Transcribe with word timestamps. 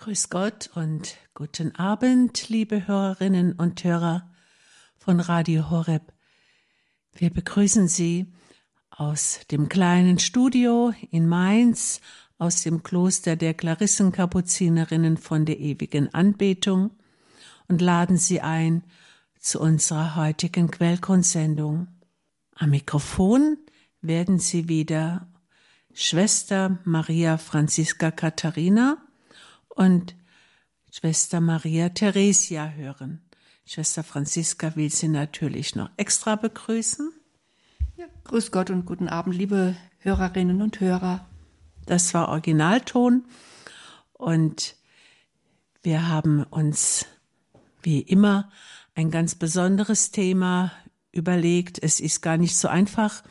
Grüß 0.00 0.30
Gott 0.30 0.70
und 0.76 1.18
guten 1.34 1.74
Abend, 1.74 2.48
liebe 2.48 2.86
Hörerinnen 2.86 3.52
und 3.52 3.84
Hörer 3.84 4.30
von 4.96 5.20
Radio 5.20 5.68
Horeb. 5.68 6.14
Wir 7.12 7.28
begrüßen 7.28 7.86
Sie 7.86 8.32
aus 8.88 9.40
dem 9.50 9.68
kleinen 9.68 10.18
Studio 10.18 10.94
in 11.10 11.28
Mainz, 11.28 12.00
aus 12.38 12.62
dem 12.62 12.82
Kloster 12.82 13.36
der 13.36 13.52
Klarissenkapuzinerinnen 13.52 15.18
von 15.18 15.44
der 15.44 15.60
ewigen 15.60 16.14
Anbetung 16.14 16.92
und 17.68 17.82
laden 17.82 18.16
Sie 18.16 18.40
ein 18.40 18.84
zu 19.38 19.60
unserer 19.60 20.16
heutigen 20.16 20.70
Quellgrundsendung. 20.70 21.88
Am 22.54 22.70
Mikrofon 22.70 23.58
werden 24.00 24.38
Sie 24.38 24.66
wieder 24.66 25.28
Schwester 25.92 26.78
Maria 26.84 27.36
Franziska 27.36 28.10
Katharina 28.10 28.96
und 29.70 30.14
Schwester 30.92 31.40
Maria 31.40 31.88
Theresia 31.88 32.70
hören. 32.70 33.22
Schwester 33.64 34.02
Franziska 34.02 34.74
will 34.76 34.90
sie 34.90 35.08
natürlich 35.08 35.76
noch 35.76 35.90
extra 35.96 36.36
begrüßen. 36.36 37.12
Ja, 37.96 38.06
grüß 38.24 38.50
Gott 38.50 38.70
und 38.70 38.84
guten 38.84 39.08
Abend, 39.08 39.36
liebe 39.36 39.76
Hörerinnen 39.98 40.60
und 40.62 40.80
Hörer. 40.80 41.26
Das 41.86 42.12
war 42.14 42.28
Originalton 42.28 43.24
und 44.12 44.76
wir 45.82 46.08
haben 46.08 46.42
uns 46.44 47.06
wie 47.82 48.00
immer 48.00 48.50
ein 48.94 49.10
ganz 49.10 49.34
besonderes 49.34 50.10
Thema 50.10 50.72
überlegt. 51.12 51.82
Es 51.82 52.00
ist 52.00 52.20
gar 52.20 52.36
nicht 52.36 52.56
so 52.56 52.68
einfach, 52.68 53.22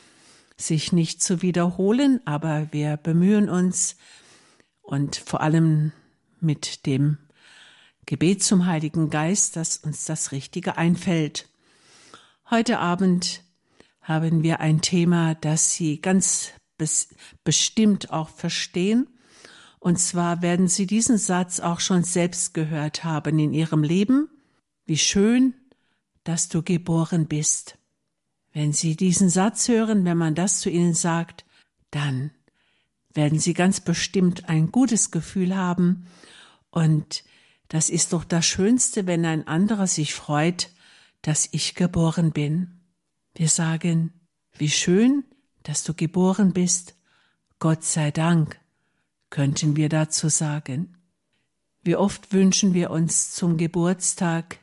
sich 0.58 0.92
nicht 0.92 1.22
zu 1.22 1.42
wiederholen, 1.42 2.22
aber 2.26 2.68
wir 2.72 2.98
bemühen 2.98 3.50
uns 3.50 3.98
und 4.82 5.16
vor 5.16 5.42
allem 5.42 5.92
mit 6.42 6.86
dem 6.86 7.18
Gebet 8.06 8.44
zum 8.44 8.66
Heiligen 8.66 9.10
Geist, 9.10 9.56
dass 9.56 9.78
uns 9.78 10.06
das 10.06 10.32
Richtige 10.32 10.78
einfällt. 10.78 11.48
Heute 12.50 12.80
Abend 12.80 13.44
haben 14.02 14.42
wir 14.42 14.60
ein 14.60 14.82
Thema, 14.82 15.36
das 15.36 15.74
Sie 15.74 16.02
ganz 16.02 16.52
bestimmt 17.44 18.12
auch 18.12 18.30
verstehen. 18.30 19.08
Und 19.80 20.00
zwar 20.00 20.42
werden 20.42 20.68
Sie 20.68 20.88
diesen 20.88 21.18
Satz 21.18 21.60
auch 21.60 21.80
schon 21.80 22.04
selbst 22.04 22.54
gehört 22.54 23.04
haben 23.04 23.38
in 23.38 23.54
Ihrem 23.54 23.84
Leben. 23.84 24.30
Wie 24.86 24.98
schön, 24.98 25.54
dass 26.24 26.50
du 26.50 26.64
geboren 26.64 27.28
bist. 27.28 27.78
Wenn 28.52 28.74
Sie 28.74 28.96
diesen 28.96 29.30
Satz 29.30 29.68
hören, 29.68 30.04
wenn 30.06 30.18
man 30.18 30.36
das 30.36 30.60
zu 30.60 30.70
Ihnen 30.70 30.96
sagt, 30.96 31.46
dann 31.92 32.32
werden 33.14 33.40
Sie 33.40 33.54
ganz 33.54 33.80
bestimmt 33.80 34.50
ein 34.50 34.72
gutes 34.72 35.12
Gefühl 35.12 35.56
haben 35.56 36.08
und 36.72 37.24
das 37.68 37.90
ist 37.90 38.14
doch 38.14 38.24
das 38.24 38.46
Schönste, 38.46 39.06
wenn 39.06 39.26
ein 39.26 39.48
anderer 39.48 39.88
sich 39.88 40.14
freut, 40.14 40.70
dass 41.22 41.50
ich 41.52 41.76
geboren 41.76 42.32
bin. 42.32 42.82
Wir 43.36 43.48
sagen, 43.48 44.14
wie 44.58 44.70
schön, 44.70 45.24
dass 45.64 45.84
du 45.84 45.94
geboren 45.94 46.52
bist. 46.52 46.96
Gott 47.60 47.84
sei 47.84 48.12
Dank, 48.12 48.60
könnten 49.30 49.76
wir 49.76 49.90
dazu 49.90 50.30
sagen. 50.30 50.98
Wie 51.84 51.96
oft 51.96 52.34
wünschen 52.34 52.74
wir 52.74 52.90
uns 52.90 53.32
zum 53.32 53.58
Geburtstag 53.58 54.58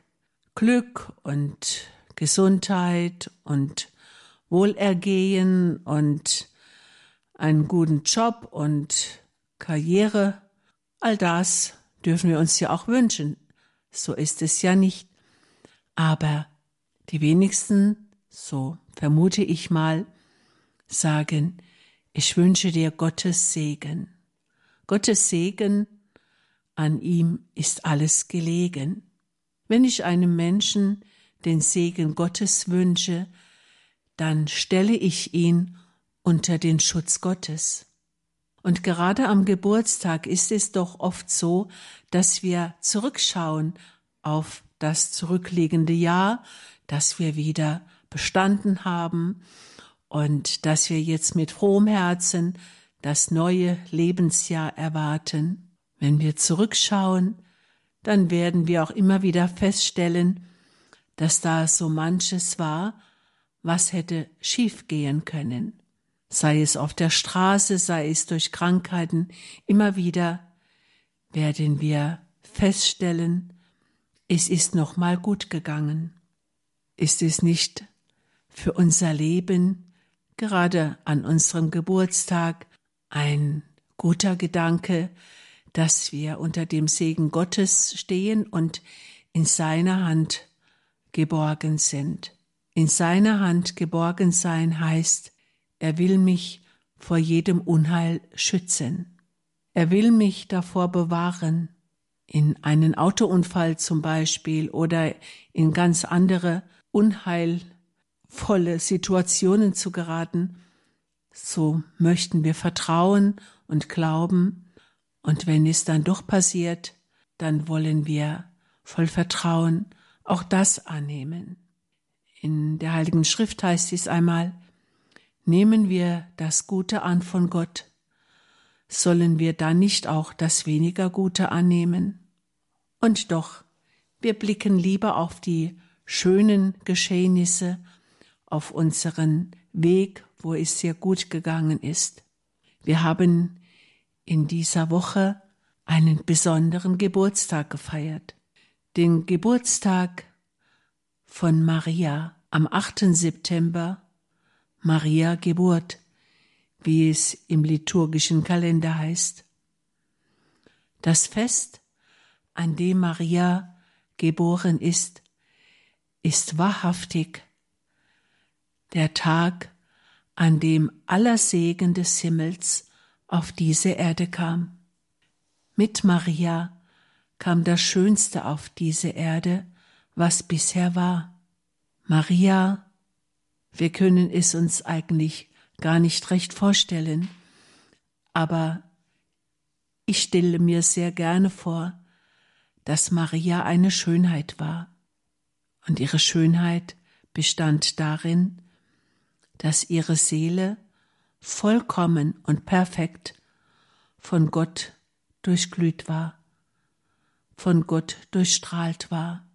Glück 0.54 1.12
und 1.22 1.86
Gesundheit 2.16 3.30
und 3.44 3.92
Wohlergehen 4.48 5.76
und 5.78 6.48
einen 7.36 7.68
guten 7.68 8.02
Job 8.02 8.48
und 8.50 9.22
Karriere. 9.58 10.42
All 11.00 11.16
das 11.16 11.74
dürfen 12.04 12.30
wir 12.30 12.38
uns 12.38 12.58
ja 12.60 12.70
auch 12.70 12.88
wünschen. 12.88 13.36
So 13.90 14.14
ist 14.14 14.42
es 14.42 14.62
ja 14.62 14.74
nicht. 14.74 15.08
Aber 15.94 16.46
die 17.10 17.20
wenigsten, 17.20 18.10
so 18.28 18.78
vermute 18.96 19.42
ich 19.42 19.70
mal, 19.70 20.06
sagen, 20.86 21.58
ich 22.12 22.36
wünsche 22.36 22.72
dir 22.72 22.90
Gottes 22.90 23.52
Segen. 23.52 24.08
Gottes 24.86 25.28
Segen, 25.28 25.86
an 26.74 27.00
ihm 27.00 27.46
ist 27.54 27.84
alles 27.84 28.28
gelegen. 28.28 29.10
Wenn 29.66 29.84
ich 29.84 30.04
einem 30.04 30.36
Menschen 30.36 31.04
den 31.44 31.60
Segen 31.60 32.14
Gottes 32.14 32.70
wünsche, 32.70 33.26
dann 34.16 34.46
stelle 34.48 34.94
ich 34.94 35.34
ihn 35.34 35.76
unter 36.26 36.58
den 36.58 36.80
Schutz 36.80 37.20
Gottes. 37.20 37.86
Und 38.60 38.82
gerade 38.82 39.28
am 39.28 39.44
Geburtstag 39.44 40.26
ist 40.26 40.50
es 40.50 40.72
doch 40.72 40.98
oft 40.98 41.30
so, 41.30 41.68
dass 42.10 42.42
wir 42.42 42.74
zurückschauen 42.80 43.74
auf 44.22 44.64
das 44.80 45.12
zurückliegende 45.12 45.92
Jahr, 45.92 46.42
dass 46.88 47.20
wir 47.20 47.36
wieder 47.36 47.82
bestanden 48.10 48.84
haben 48.84 49.42
und 50.08 50.66
dass 50.66 50.90
wir 50.90 51.00
jetzt 51.00 51.36
mit 51.36 51.52
frohem 51.52 51.86
Herzen 51.86 52.58
das 53.02 53.30
neue 53.30 53.78
Lebensjahr 53.92 54.76
erwarten. 54.76 55.78
Wenn 56.00 56.18
wir 56.18 56.34
zurückschauen, 56.34 57.36
dann 58.02 58.32
werden 58.32 58.66
wir 58.66 58.82
auch 58.82 58.90
immer 58.90 59.22
wieder 59.22 59.46
feststellen, 59.46 60.44
dass 61.14 61.40
da 61.40 61.68
so 61.68 61.88
manches 61.88 62.58
war, 62.58 62.98
was 63.62 63.92
hätte 63.92 64.28
schiefgehen 64.40 65.24
können 65.24 65.80
sei 66.36 66.60
es 66.60 66.76
auf 66.76 66.92
der 66.92 67.08
Straße, 67.08 67.78
sei 67.78 68.10
es 68.10 68.26
durch 68.26 68.52
Krankheiten, 68.52 69.28
immer 69.64 69.96
wieder 69.96 70.40
werden 71.32 71.80
wir 71.80 72.20
feststellen, 72.42 73.54
es 74.28 74.50
ist 74.50 74.74
noch 74.74 74.96
mal 74.98 75.16
gut 75.16 75.48
gegangen. 75.48 76.12
Ist 76.96 77.22
es 77.22 77.42
nicht 77.42 77.84
für 78.48 78.72
unser 78.72 79.14
Leben, 79.14 79.94
gerade 80.36 80.98
an 81.04 81.24
unserem 81.24 81.70
Geburtstag, 81.70 82.66
ein 83.08 83.62
guter 83.96 84.36
Gedanke, 84.36 85.08
dass 85.72 86.12
wir 86.12 86.38
unter 86.38 86.66
dem 86.66 86.86
Segen 86.86 87.30
Gottes 87.30 87.98
stehen 87.98 88.46
und 88.46 88.82
in 89.32 89.46
seiner 89.46 90.04
Hand 90.04 90.46
geborgen 91.12 91.78
sind. 91.78 92.34
In 92.74 92.88
seiner 92.88 93.40
Hand 93.40 93.76
geborgen 93.76 94.32
sein 94.32 94.80
heißt, 94.80 95.32
er 95.78 95.98
will 95.98 96.18
mich 96.18 96.62
vor 96.98 97.18
jedem 97.18 97.60
Unheil 97.60 98.20
schützen. 98.34 99.18
Er 99.74 99.90
will 99.90 100.10
mich 100.10 100.48
davor 100.48 100.90
bewahren, 100.90 101.68
in 102.26 102.56
einen 102.62 102.96
Autounfall 102.96 103.78
zum 103.78 104.02
Beispiel 104.02 104.70
oder 104.70 105.14
in 105.52 105.72
ganz 105.72 106.04
andere 106.04 106.62
unheilvolle 106.90 108.78
Situationen 108.78 109.74
zu 109.74 109.92
geraten. 109.92 110.56
So 111.32 111.82
möchten 111.98 112.42
wir 112.42 112.54
vertrauen 112.54 113.36
und 113.66 113.88
glauben, 113.88 114.62
und 115.22 115.48
wenn 115.48 115.66
es 115.66 115.84
dann 115.84 116.04
doch 116.04 116.24
passiert, 116.24 116.94
dann 117.36 117.66
wollen 117.66 118.06
wir 118.06 118.44
voll 118.84 119.08
Vertrauen 119.08 119.86
auch 120.22 120.44
das 120.44 120.86
annehmen. 120.86 121.56
In 122.40 122.78
der 122.78 122.92
Heiligen 122.92 123.24
Schrift 123.24 123.62
heißt 123.64 123.92
es 123.92 124.06
einmal, 124.06 124.54
Nehmen 125.48 125.88
wir 125.88 126.26
das 126.36 126.66
Gute 126.66 127.02
an 127.02 127.22
von 127.22 127.50
Gott, 127.50 127.88
sollen 128.88 129.38
wir 129.38 129.52
dann 129.52 129.78
nicht 129.78 130.08
auch 130.08 130.32
das 130.32 130.66
weniger 130.66 131.08
Gute 131.08 131.52
annehmen? 131.52 132.28
Und 133.00 133.30
doch, 133.30 133.62
wir 134.20 134.36
blicken 134.36 134.76
lieber 134.76 135.16
auf 135.16 135.40
die 135.40 135.78
schönen 136.04 136.74
Geschehnisse, 136.84 137.78
auf 138.44 138.72
unseren 138.72 139.52
Weg, 139.72 140.24
wo 140.38 140.52
es 140.52 140.80
sehr 140.80 140.94
gut 140.94 141.30
gegangen 141.30 141.78
ist. 141.78 142.24
Wir 142.82 143.04
haben 143.04 143.60
in 144.24 144.48
dieser 144.48 144.90
Woche 144.90 145.40
einen 145.84 146.24
besonderen 146.24 146.98
Geburtstag 146.98 147.70
gefeiert, 147.70 148.34
den 148.96 149.26
Geburtstag 149.26 150.24
von 151.24 151.62
Maria 151.62 152.34
am 152.50 152.66
8. 152.66 153.14
September 153.14 154.02
Maria 154.86 155.34
Geburt, 155.34 155.98
wie 156.78 157.10
es 157.10 157.34
im 157.48 157.64
liturgischen 157.64 158.44
Kalender 158.44 158.96
heißt. 158.96 159.44
Das 161.02 161.26
Fest, 161.26 161.80
an 162.54 162.76
dem 162.76 163.00
Maria 163.00 163.76
geboren 164.16 164.78
ist, 164.78 165.22
ist 166.22 166.56
wahrhaftig 166.56 167.42
der 168.92 169.12
Tag, 169.12 169.74
an 170.36 170.60
dem 170.60 170.92
aller 171.06 171.36
Segen 171.36 171.92
des 171.92 172.20
Himmels 172.20 172.88
auf 173.26 173.50
diese 173.50 173.88
Erde 173.88 174.28
kam. 174.28 174.78
Mit 175.74 176.04
Maria 176.04 176.80
kam 177.38 177.64
das 177.64 177.80
Schönste 177.80 178.44
auf 178.44 178.68
diese 178.68 179.08
Erde, 179.08 179.66
was 180.14 180.44
bisher 180.44 180.94
war. 180.94 181.34
Maria 182.04 182.85
wir 183.78 183.90
können 183.90 184.30
es 184.30 184.54
uns 184.54 184.82
eigentlich 184.82 185.50
gar 185.80 185.98
nicht 185.98 186.30
recht 186.30 186.52
vorstellen, 186.52 187.28
aber 188.32 188.82
Ich 190.08 190.22
stelle 190.22 190.60
mir 190.60 190.82
sehr 190.82 191.10
gerne 191.10 191.50
vor, 191.50 191.98
dass 192.84 193.10
Maria 193.10 193.64
eine 193.64 193.90
Schönheit 193.90 194.58
war. 194.60 194.94
Und 195.88 195.98
ihre 195.98 196.20
Schönheit 196.20 196.96
bestand 197.34 197.98
darin, 197.98 198.62
dass 199.58 199.90
ihre 199.90 200.14
Seele 200.14 200.76
vollkommen 201.40 202.38
und 202.44 202.66
perfekt 202.66 203.34
von 204.18 204.52
Gott 204.52 204.92
durchglüht 205.42 206.08
war, 206.08 206.38
von 207.56 207.86
Gott 207.86 208.16
durchstrahlt 208.30 209.10
war. 209.10 209.48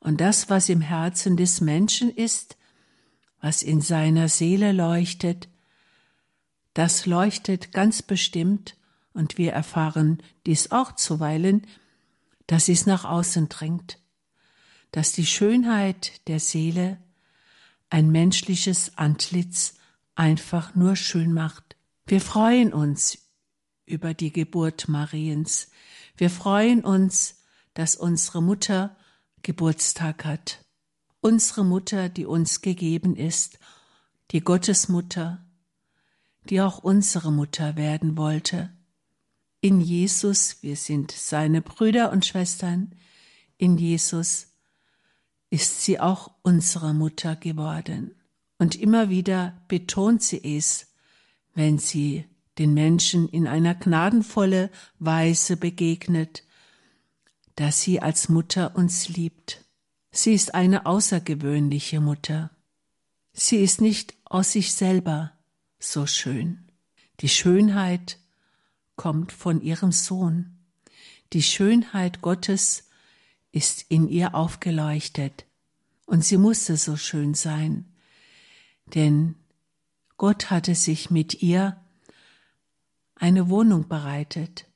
Und 0.00 0.20
das, 0.20 0.50
was 0.50 0.68
im 0.68 0.80
Herzen 0.80 1.36
des 1.36 1.60
Menschen 1.60 2.10
ist, 2.10 2.56
was 3.40 3.62
in 3.62 3.80
seiner 3.80 4.28
Seele 4.28 4.72
leuchtet, 4.72 5.48
das 6.74 7.06
leuchtet 7.06 7.72
ganz 7.72 8.02
bestimmt, 8.02 8.76
und 9.12 9.36
wir 9.36 9.52
erfahren 9.52 10.22
dies 10.46 10.70
auch 10.70 10.94
zuweilen, 10.94 11.66
dass 12.46 12.68
es 12.68 12.86
nach 12.86 13.04
außen 13.04 13.48
dringt, 13.48 13.98
dass 14.92 15.12
die 15.12 15.26
Schönheit 15.26 16.26
der 16.28 16.38
Seele 16.38 16.98
ein 17.90 18.10
menschliches 18.10 18.96
Antlitz 18.96 19.74
einfach 20.14 20.74
nur 20.74 20.94
schön 20.94 21.32
macht. 21.32 21.76
Wir 22.06 22.20
freuen 22.20 22.72
uns 22.72 23.18
über 23.86 24.14
die 24.14 24.32
Geburt 24.32 24.88
Mariens. 24.88 25.70
Wir 26.16 26.30
freuen 26.30 26.84
uns, 26.84 27.42
dass 27.74 27.96
unsere 27.96 28.42
Mutter 28.42 28.96
Geburtstag 29.42 30.24
hat. 30.24 30.64
Unsere 31.28 31.62
Mutter, 31.62 32.08
die 32.08 32.24
uns 32.24 32.62
gegeben 32.62 33.14
ist, 33.14 33.58
die 34.30 34.40
Gottesmutter, 34.40 35.44
die 36.48 36.62
auch 36.62 36.78
unsere 36.78 37.30
Mutter 37.30 37.76
werden 37.76 38.16
wollte. 38.16 38.70
In 39.60 39.82
Jesus, 39.82 40.62
wir 40.62 40.74
sind 40.74 41.12
seine 41.12 41.60
Brüder 41.60 42.12
und 42.12 42.24
Schwestern, 42.24 42.94
in 43.58 43.76
Jesus 43.76 44.46
ist 45.50 45.82
sie 45.82 46.00
auch 46.00 46.30
unsere 46.40 46.94
Mutter 46.94 47.36
geworden. 47.36 48.14
Und 48.56 48.74
immer 48.74 49.10
wieder 49.10 49.60
betont 49.68 50.22
sie 50.22 50.56
es, 50.56 50.86
wenn 51.52 51.76
sie 51.76 52.24
den 52.56 52.72
Menschen 52.72 53.28
in 53.28 53.46
einer 53.46 53.74
gnadenvolle 53.74 54.70
Weise 54.98 55.58
begegnet, 55.58 56.44
dass 57.54 57.82
sie 57.82 58.00
als 58.00 58.30
Mutter 58.30 58.74
uns 58.76 59.10
liebt. 59.10 59.67
Sie 60.20 60.34
ist 60.34 60.52
eine 60.52 60.84
außergewöhnliche 60.84 62.00
Mutter. 62.00 62.50
Sie 63.32 63.58
ist 63.58 63.80
nicht 63.80 64.16
aus 64.24 64.50
sich 64.50 64.74
selber 64.74 65.30
so 65.78 66.08
schön. 66.08 66.72
Die 67.20 67.28
Schönheit 67.28 68.18
kommt 68.96 69.30
von 69.30 69.62
ihrem 69.62 69.92
Sohn. 69.92 70.58
Die 71.32 71.44
Schönheit 71.44 72.20
Gottes 72.20 72.88
ist 73.52 73.86
in 73.90 74.08
ihr 74.08 74.34
aufgeleuchtet. 74.34 75.46
Und 76.04 76.24
sie 76.24 76.36
musste 76.36 76.76
so 76.76 76.96
schön 76.96 77.34
sein, 77.34 77.84
denn 78.86 79.36
Gott 80.16 80.50
hatte 80.50 80.74
sich 80.74 81.10
mit 81.10 81.44
ihr 81.44 81.80
eine 83.14 83.48
Wohnung 83.50 83.86
bereitet, 83.86 84.66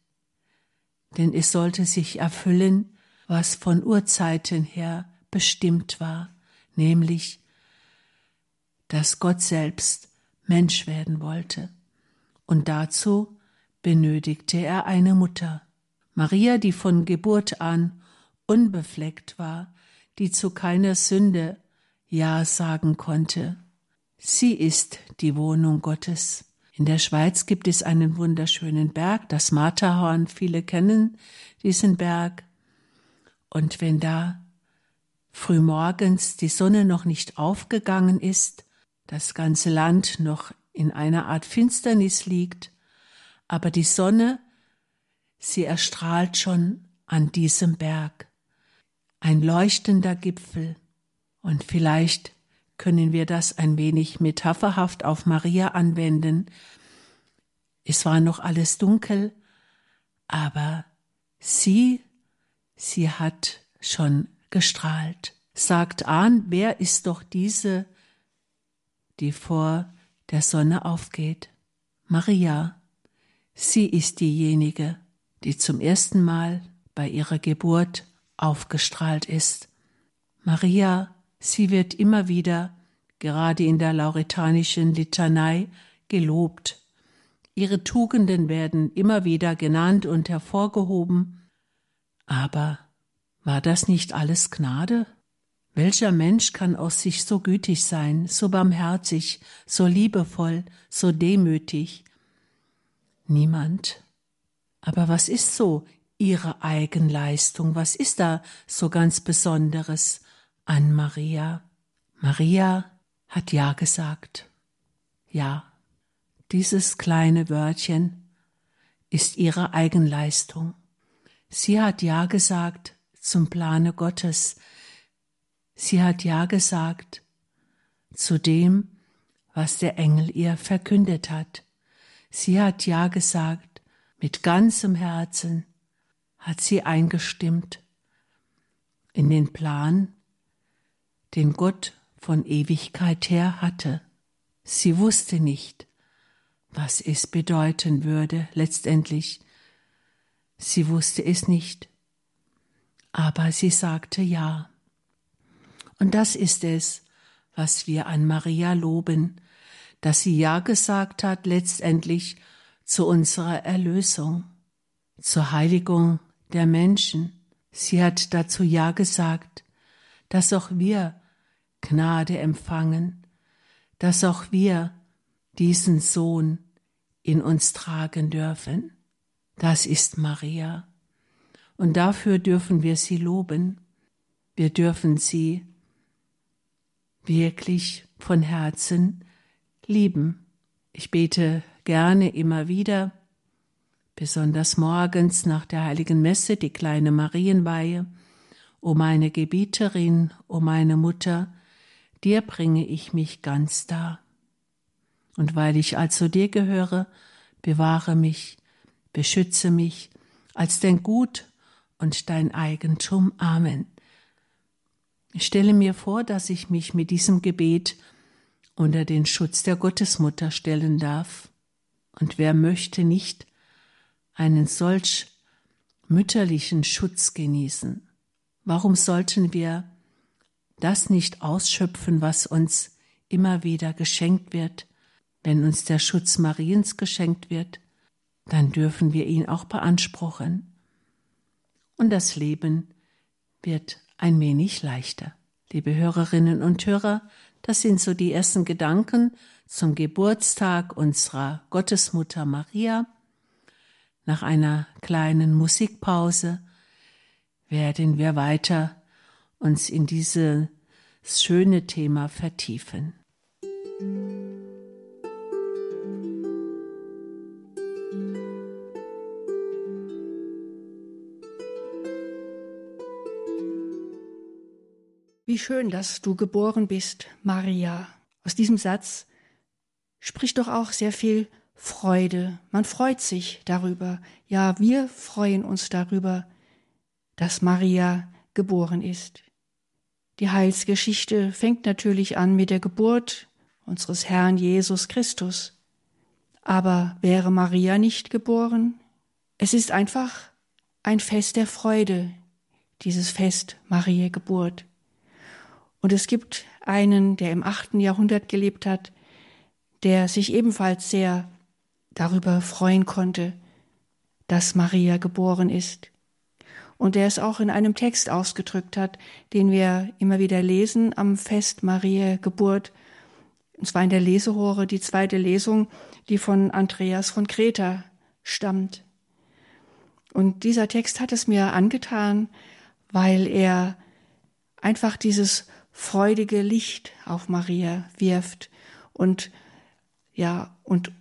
denn 1.16 1.34
es 1.34 1.50
sollte 1.50 1.84
sich 1.84 2.20
erfüllen, 2.20 2.96
was 3.26 3.56
von 3.56 3.82
Urzeiten 3.82 4.62
her 4.62 5.11
bestimmt 5.32 5.98
war, 5.98 6.32
nämlich, 6.76 7.40
dass 8.86 9.18
Gott 9.18 9.42
selbst 9.42 10.08
Mensch 10.46 10.86
werden 10.86 11.20
wollte. 11.20 11.70
Und 12.46 12.68
dazu 12.68 13.36
benötigte 13.82 14.58
er 14.58 14.86
eine 14.86 15.16
Mutter. 15.16 15.62
Maria, 16.14 16.58
die 16.58 16.72
von 16.72 17.04
Geburt 17.04 17.60
an 17.60 18.00
unbefleckt 18.46 19.38
war, 19.38 19.74
die 20.18 20.30
zu 20.30 20.50
keiner 20.50 20.94
Sünde 20.94 21.56
Ja 22.08 22.44
sagen 22.44 22.96
konnte. 22.96 23.56
Sie 24.18 24.52
ist 24.52 24.98
die 25.20 25.34
Wohnung 25.34 25.80
Gottes. 25.80 26.44
In 26.74 26.84
der 26.84 26.98
Schweiz 26.98 27.46
gibt 27.46 27.66
es 27.66 27.82
einen 27.82 28.16
wunderschönen 28.16 28.92
Berg, 28.92 29.28
das 29.30 29.52
Matterhorn. 29.52 30.26
Viele 30.26 30.62
kennen 30.62 31.16
diesen 31.62 31.96
Berg. 31.96 32.44
Und 33.48 33.80
wenn 33.80 34.00
da 34.00 34.41
frühmorgens 35.32 36.36
die 36.36 36.48
Sonne 36.48 36.84
noch 36.84 37.04
nicht 37.04 37.38
aufgegangen 37.38 38.20
ist, 38.20 38.64
das 39.06 39.34
ganze 39.34 39.70
Land 39.70 40.20
noch 40.20 40.52
in 40.72 40.90
einer 40.90 41.26
Art 41.26 41.44
Finsternis 41.44 42.26
liegt, 42.26 42.70
aber 43.48 43.70
die 43.70 43.82
Sonne, 43.82 44.38
sie 45.38 45.64
erstrahlt 45.64 46.36
schon 46.36 46.88
an 47.06 47.32
diesem 47.32 47.76
Berg, 47.76 48.28
ein 49.20 49.42
leuchtender 49.42 50.14
Gipfel, 50.14 50.76
und 51.42 51.64
vielleicht 51.64 52.32
können 52.78 53.12
wir 53.12 53.26
das 53.26 53.58
ein 53.58 53.76
wenig 53.76 54.20
metapherhaft 54.20 55.04
auf 55.04 55.26
Maria 55.26 55.68
anwenden. 55.68 56.46
Es 57.84 58.04
war 58.06 58.20
noch 58.20 58.38
alles 58.38 58.78
dunkel, 58.78 59.32
aber 60.28 60.84
sie, 61.40 62.00
sie 62.76 63.10
hat 63.10 63.60
schon 63.80 64.28
gestrahlt. 64.52 65.34
Sagt 65.54 66.06
an, 66.06 66.44
wer 66.46 66.78
ist 66.80 67.08
doch 67.08 67.24
diese, 67.24 67.86
die 69.18 69.32
vor 69.32 69.92
der 70.30 70.42
Sonne 70.42 70.84
aufgeht? 70.84 71.50
Maria. 72.06 72.80
Sie 73.54 73.86
ist 73.86 74.20
diejenige, 74.20 74.96
die 75.42 75.58
zum 75.58 75.80
ersten 75.80 76.22
Mal 76.22 76.62
bei 76.94 77.08
ihrer 77.08 77.40
Geburt 77.40 78.06
aufgestrahlt 78.36 79.24
ist. 79.24 79.68
Maria 80.44 81.12
Sie 81.44 81.70
wird 81.70 81.92
immer 81.94 82.28
wieder, 82.28 82.72
gerade 83.18 83.64
in 83.64 83.80
der 83.80 83.92
lauretanischen 83.92 84.94
Litanei, 84.94 85.68
gelobt. 86.06 86.86
Ihre 87.56 87.82
Tugenden 87.82 88.48
werden 88.48 88.92
immer 88.92 89.24
wieder 89.24 89.56
genannt 89.56 90.06
und 90.06 90.28
hervorgehoben. 90.28 91.50
Aber 92.26 92.78
war 93.44 93.60
das 93.60 93.88
nicht 93.88 94.12
alles 94.12 94.50
Gnade? 94.50 95.06
Welcher 95.74 96.12
Mensch 96.12 96.52
kann 96.52 96.76
aus 96.76 97.00
sich 97.00 97.24
so 97.24 97.40
gütig 97.40 97.84
sein, 97.84 98.26
so 98.26 98.48
barmherzig, 98.48 99.40
so 99.66 99.86
liebevoll, 99.86 100.64
so 100.90 101.12
demütig? 101.12 102.04
Niemand. 103.26 104.04
Aber 104.80 105.08
was 105.08 105.28
ist 105.28 105.56
so 105.56 105.86
ihre 106.18 106.62
Eigenleistung? 106.62 107.74
Was 107.74 107.94
ist 107.96 108.20
da 108.20 108.42
so 108.66 108.90
ganz 108.90 109.20
Besonderes? 109.20 110.20
an 110.64 110.92
Maria. 110.92 111.62
Maria 112.20 112.90
hat 113.28 113.52
Ja 113.52 113.72
gesagt. 113.72 114.48
Ja, 115.28 115.72
dieses 116.52 116.98
kleine 116.98 117.48
Wörtchen 117.48 118.30
ist 119.10 119.36
ihre 119.36 119.74
Eigenleistung. 119.74 120.74
Sie 121.48 121.80
hat 121.80 122.02
Ja 122.02 122.26
gesagt 122.26 122.96
zum 123.22 123.48
Plane 123.48 123.92
Gottes. 123.92 124.56
Sie 125.74 126.02
hat 126.02 126.24
Ja 126.24 126.44
gesagt 126.44 127.22
zu 128.12 128.38
dem, 128.38 128.98
was 129.54 129.78
der 129.78 129.98
Engel 129.98 130.36
ihr 130.36 130.56
verkündet 130.56 131.30
hat. 131.30 131.64
Sie 132.30 132.60
hat 132.60 132.84
Ja 132.84 133.08
gesagt, 133.08 133.80
mit 134.20 134.42
ganzem 134.42 134.94
Herzen 134.94 135.64
hat 136.38 136.60
sie 136.60 136.82
eingestimmt 136.82 137.80
in 139.12 139.30
den 139.30 139.52
Plan 139.52 140.12
den 141.34 141.52
Gott 141.52 141.92
von 142.18 142.44
Ewigkeit 142.44 143.30
her 143.30 143.62
hatte. 143.62 144.00
Sie 144.64 144.98
wusste 144.98 145.40
nicht, 145.40 145.86
was 146.70 147.00
es 147.00 147.26
bedeuten 147.26 148.04
würde 148.04 148.48
letztendlich. 148.54 149.40
Sie 150.58 150.88
wusste 150.88 151.24
es 151.24 151.48
nicht, 151.48 151.88
aber 153.12 153.52
sie 153.52 153.70
sagte 153.70 154.22
ja. 154.22 154.70
Und 155.98 156.14
das 156.14 156.34
ist 156.34 156.64
es, 156.64 157.02
was 157.54 157.86
wir 157.86 158.06
an 158.06 158.26
Maria 158.26 158.72
loben, 158.72 159.40
dass 160.00 160.20
sie 160.22 160.36
ja 160.36 160.60
gesagt 160.60 161.22
hat 161.22 161.46
letztendlich 161.46 162.36
zu 162.84 163.06
unserer 163.06 163.64
Erlösung, 163.64 164.44
zur 165.20 165.52
Heiligung 165.52 166.18
der 166.52 166.66
Menschen. 166.66 167.32
Sie 167.70 168.02
hat 168.02 168.34
dazu 168.34 168.64
ja 168.64 168.90
gesagt, 168.90 169.64
dass 170.28 170.52
auch 170.52 170.70
wir 170.72 171.20
Gnade 171.82 172.38
empfangen, 172.38 173.26
dass 173.98 174.24
auch 174.24 174.50
wir 174.50 174.92
diesen 175.58 176.00
Sohn 176.00 176.58
in 177.22 177.40
uns 177.40 177.72
tragen 177.72 178.30
dürfen. 178.30 178.96
Das 179.56 179.86
ist 179.86 180.18
Maria. 180.18 180.88
Und 181.76 181.96
dafür 181.96 182.38
dürfen 182.38 182.82
wir 182.82 182.96
sie 182.96 183.16
loben. 183.16 183.80
Wir 184.54 184.70
dürfen 184.70 185.16
sie 185.16 185.64
wirklich 187.24 188.06
von 188.18 188.42
Herzen 188.42 189.24
lieben. 189.86 190.46
Ich 190.92 191.10
bete 191.10 191.62
gerne 191.84 192.34
immer 192.34 192.68
wieder, 192.68 193.12
besonders 194.14 194.76
morgens 194.76 195.46
nach 195.46 195.64
der 195.64 195.84
heiligen 195.84 196.20
Messe 196.20 196.56
die 196.56 196.70
kleine 196.70 197.10
Marienweihe. 197.10 198.06
O 198.80 198.94
meine 198.94 199.30
Gebieterin, 199.30 200.32
o 200.48 200.60
meine 200.60 200.96
Mutter, 200.96 201.52
dir 202.24 202.42
bringe 202.42 202.86
ich 202.86 203.12
mich 203.12 203.42
ganz 203.42 203.86
dar. 203.86 204.20
Und 205.36 205.54
weil 205.54 205.76
ich 205.76 205.96
also 205.96 206.28
dir 206.28 206.48
gehöre, 206.48 207.06
bewahre 207.62 208.16
mich, 208.16 208.58
beschütze 209.12 209.70
mich 209.70 210.10
als 210.54 210.80
dein 210.80 211.02
Gut 211.02 211.51
und 212.02 212.28
dein 212.28 212.52
Eigentum. 212.52 213.32
Amen. 213.38 213.86
Ich 215.32 215.46
stelle 215.46 215.72
mir 215.72 215.94
vor, 215.94 216.24
dass 216.24 216.50
ich 216.50 216.68
mich 216.68 216.92
mit 216.92 217.10
diesem 217.10 217.40
Gebet 217.40 217.96
unter 218.74 219.04
den 219.04 219.24
Schutz 219.24 219.62
der 219.62 219.76
Gottesmutter 219.76 220.50
stellen 220.50 220.98
darf. 220.98 221.48
Und 222.18 222.38
wer 222.38 222.54
möchte 222.54 223.04
nicht 223.04 223.46
einen 224.34 224.66
solch 224.66 225.28
mütterlichen 226.08 226.82
Schutz 226.82 227.34
genießen? 227.34 228.08
Warum 228.64 228.96
sollten 228.96 229.54
wir 229.54 229.88
das 230.80 231.08
nicht 231.08 231.40
ausschöpfen, 231.40 232.20
was 232.20 232.46
uns 232.46 232.96
immer 233.28 233.62
wieder 233.62 233.92
geschenkt 233.92 234.52
wird? 234.52 234.88
Wenn 235.44 235.64
uns 235.64 235.84
der 235.84 236.00
Schutz 236.00 236.38
Mariens 236.38 236.96
geschenkt 236.96 237.48
wird, 237.48 237.80
dann 238.46 238.72
dürfen 238.72 239.12
wir 239.12 239.26
ihn 239.26 239.48
auch 239.48 239.64
beanspruchen. 239.64 240.71
Und 241.96 242.10
das 242.10 242.36
Leben 242.36 242.88
wird 243.62 243.98
ein 244.16 244.38
wenig 244.40 244.82
leichter. 244.82 245.34
Liebe 245.72 245.94
Hörerinnen 245.94 246.62
und 246.62 246.84
Hörer, 246.86 247.22
das 247.62 247.80
sind 247.80 248.00
so 248.00 248.14
die 248.14 248.32
ersten 248.32 248.64
Gedanken 248.64 249.32
zum 249.66 249.94
Geburtstag 249.94 250.96
unserer 250.96 251.62
Gottesmutter 251.70 252.44
Maria. 252.44 253.06
Nach 254.24 254.42
einer 254.42 254.86
kleinen 255.00 255.54
Musikpause 255.54 256.60
werden 257.68 258.18
wir 258.18 258.36
weiter 258.36 259.02
uns 259.58 259.88
in 259.88 260.06
dieses 260.06 260.68
schöne 261.22 261.86
Thema 261.86 262.28
vertiefen. 262.28 263.14
Wie 275.52 275.58
schön, 275.58 275.90
dass 275.90 276.22
du 276.22 276.34
geboren 276.34 276.86
bist, 276.86 277.26
Maria. 277.42 278.08
Aus 278.42 278.54
diesem 278.54 278.78
Satz 278.78 279.26
spricht 280.18 280.56
doch 280.56 280.66
auch 280.68 280.92
sehr 280.92 281.12
viel 281.12 281.46
Freude. 281.74 282.58
Man 282.70 282.86
freut 282.86 283.20
sich 283.20 283.60
darüber. 283.66 284.22
Ja, 284.48 284.74
wir 284.78 285.08
freuen 285.08 285.62
uns 285.62 285.90
darüber, 285.90 286.46
dass 287.36 287.60
Maria 287.60 288.32
geboren 288.54 289.02
ist. 289.02 289.42
Die 290.40 290.48
Heilsgeschichte 290.48 291.52
fängt 291.52 291.84
natürlich 291.84 292.38
an 292.38 292.56
mit 292.56 292.70
der 292.70 292.80
Geburt 292.80 293.46
unseres 293.84 294.30
Herrn 294.30 294.56
Jesus 294.56 295.06
Christus. 295.06 295.78
Aber 296.62 297.18
wäre 297.20 297.50
Maria 297.50 297.98
nicht 297.98 298.30
geboren? 298.30 298.94
Es 299.58 299.74
ist 299.74 299.90
einfach 299.90 300.48
ein 301.02 301.20
Fest 301.20 301.56
der 301.56 301.66
Freude, 301.66 302.30
dieses 303.02 303.30
Fest 303.30 303.76
Maria 303.90 304.30
Geburt. 304.30 304.86
Und 306.02 306.12
es 306.12 306.26
gibt 306.26 306.66
einen, 306.80 307.36
der 307.36 307.52
im 307.52 307.62
achten 307.62 308.00
Jahrhundert 308.00 308.48
gelebt 308.48 308.84
hat, 308.86 309.12
der 310.02 310.28
sich 310.28 310.52
ebenfalls 310.52 311.08
sehr 311.08 311.48
darüber 312.10 312.60
freuen 312.60 313.06
konnte, 313.06 313.54
dass 314.48 314.74
Maria 314.74 315.16
geboren 315.16 315.70
ist. 315.70 316.10
Und 316.98 317.14
der 317.14 317.26
es 317.26 317.38
auch 317.38 317.60
in 317.60 317.70
einem 317.70 317.94
Text 317.94 318.30
ausgedrückt 318.30 318.96
hat, 318.96 319.18
den 319.52 319.70
wir 319.70 320.12
immer 320.18 320.38
wieder 320.38 320.60
lesen 320.60 321.16
am 321.16 321.36
Fest 321.36 321.82
Maria 321.82 322.36
Geburt, 322.36 322.92
und 323.78 323.86
zwar 323.86 324.04
in 324.04 324.10
der 324.10 324.20
Lesehore, 324.20 324.86
die 324.86 325.00
zweite 325.00 325.38
Lesung, 325.38 325.88
die 326.28 326.38
von 326.38 326.70
Andreas 326.70 327.30
von 327.30 327.46
Kreta 327.46 328.04
stammt. 328.42 329.04
Und 330.32 330.64
dieser 330.64 330.88
Text 330.88 331.20
hat 331.20 331.32
es 331.32 331.46
mir 331.46 331.72
angetan, 331.72 332.48
weil 333.10 333.46
er 333.48 333.96
einfach 334.80 335.16
dieses 335.16 335.66
freudige 335.92 336.62
Licht 336.62 337.12
auf 337.24 337.48
Maria 337.48 338.08
wirft 338.18 338.70
und 339.12 339.50
ja, 340.34 340.76
und 340.82 341.12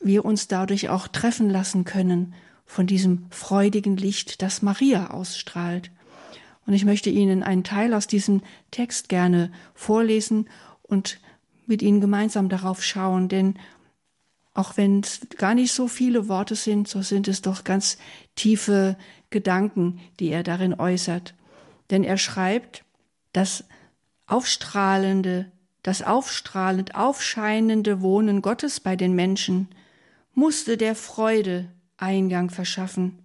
wir 0.00 0.24
uns 0.24 0.48
dadurch 0.48 0.88
auch 0.88 1.08
treffen 1.08 1.48
lassen 1.48 1.84
können 1.84 2.34
von 2.66 2.86
diesem 2.86 3.26
freudigen 3.30 3.96
Licht, 3.96 4.42
das 4.42 4.62
Maria 4.62 5.10
ausstrahlt. 5.10 5.90
Und 6.66 6.74
ich 6.74 6.84
möchte 6.84 7.10
Ihnen 7.10 7.42
einen 7.42 7.64
Teil 7.64 7.94
aus 7.94 8.06
diesem 8.06 8.42
Text 8.70 9.08
gerne 9.08 9.52
vorlesen 9.74 10.48
und 10.82 11.20
mit 11.66 11.82
Ihnen 11.82 12.00
gemeinsam 12.00 12.48
darauf 12.48 12.82
schauen, 12.82 13.28
denn 13.28 13.54
auch 14.54 14.76
wenn 14.76 15.00
es 15.00 15.20
gar 15.36 15.54
nicht 15.54 15.72
so 15.72 15.88
viele 15.88 16.28
Worte 16.28 16.54
sind, 16.54 16.88
so 16.88 17.02
sind 17.02 17.28
es 17.28 17.42
doch 17.42 17.64
ganz 17.64 17.98
tiefe 18.34 18.96
Gedanken, 19.30 20.00
die 20.18 20.28
er 20.28 20.42
darin 20.42 20.74
äußert. 20.74 21.34
Denn 21.90 22.04
er 22.04 22.18
schreibt, 22.18 22.84
dass 23.32 23.64
aufstrahlende, 24.30 25.50
das 25.82 26.02
aufstrahlend 26.02 26.94
aufscheinende 26.94 28.00
Wohnen 28.00 28.42
Gottes 28.42 28.80
bei 28.80 28.96
den 28.96 29.14
Menschen 29.14 29.68
musste 30.34 30.76
der 30.76 30.94
Freude 30.94 31.70
Eingang 31.96 32.50
verschaffen, 32.50 33.18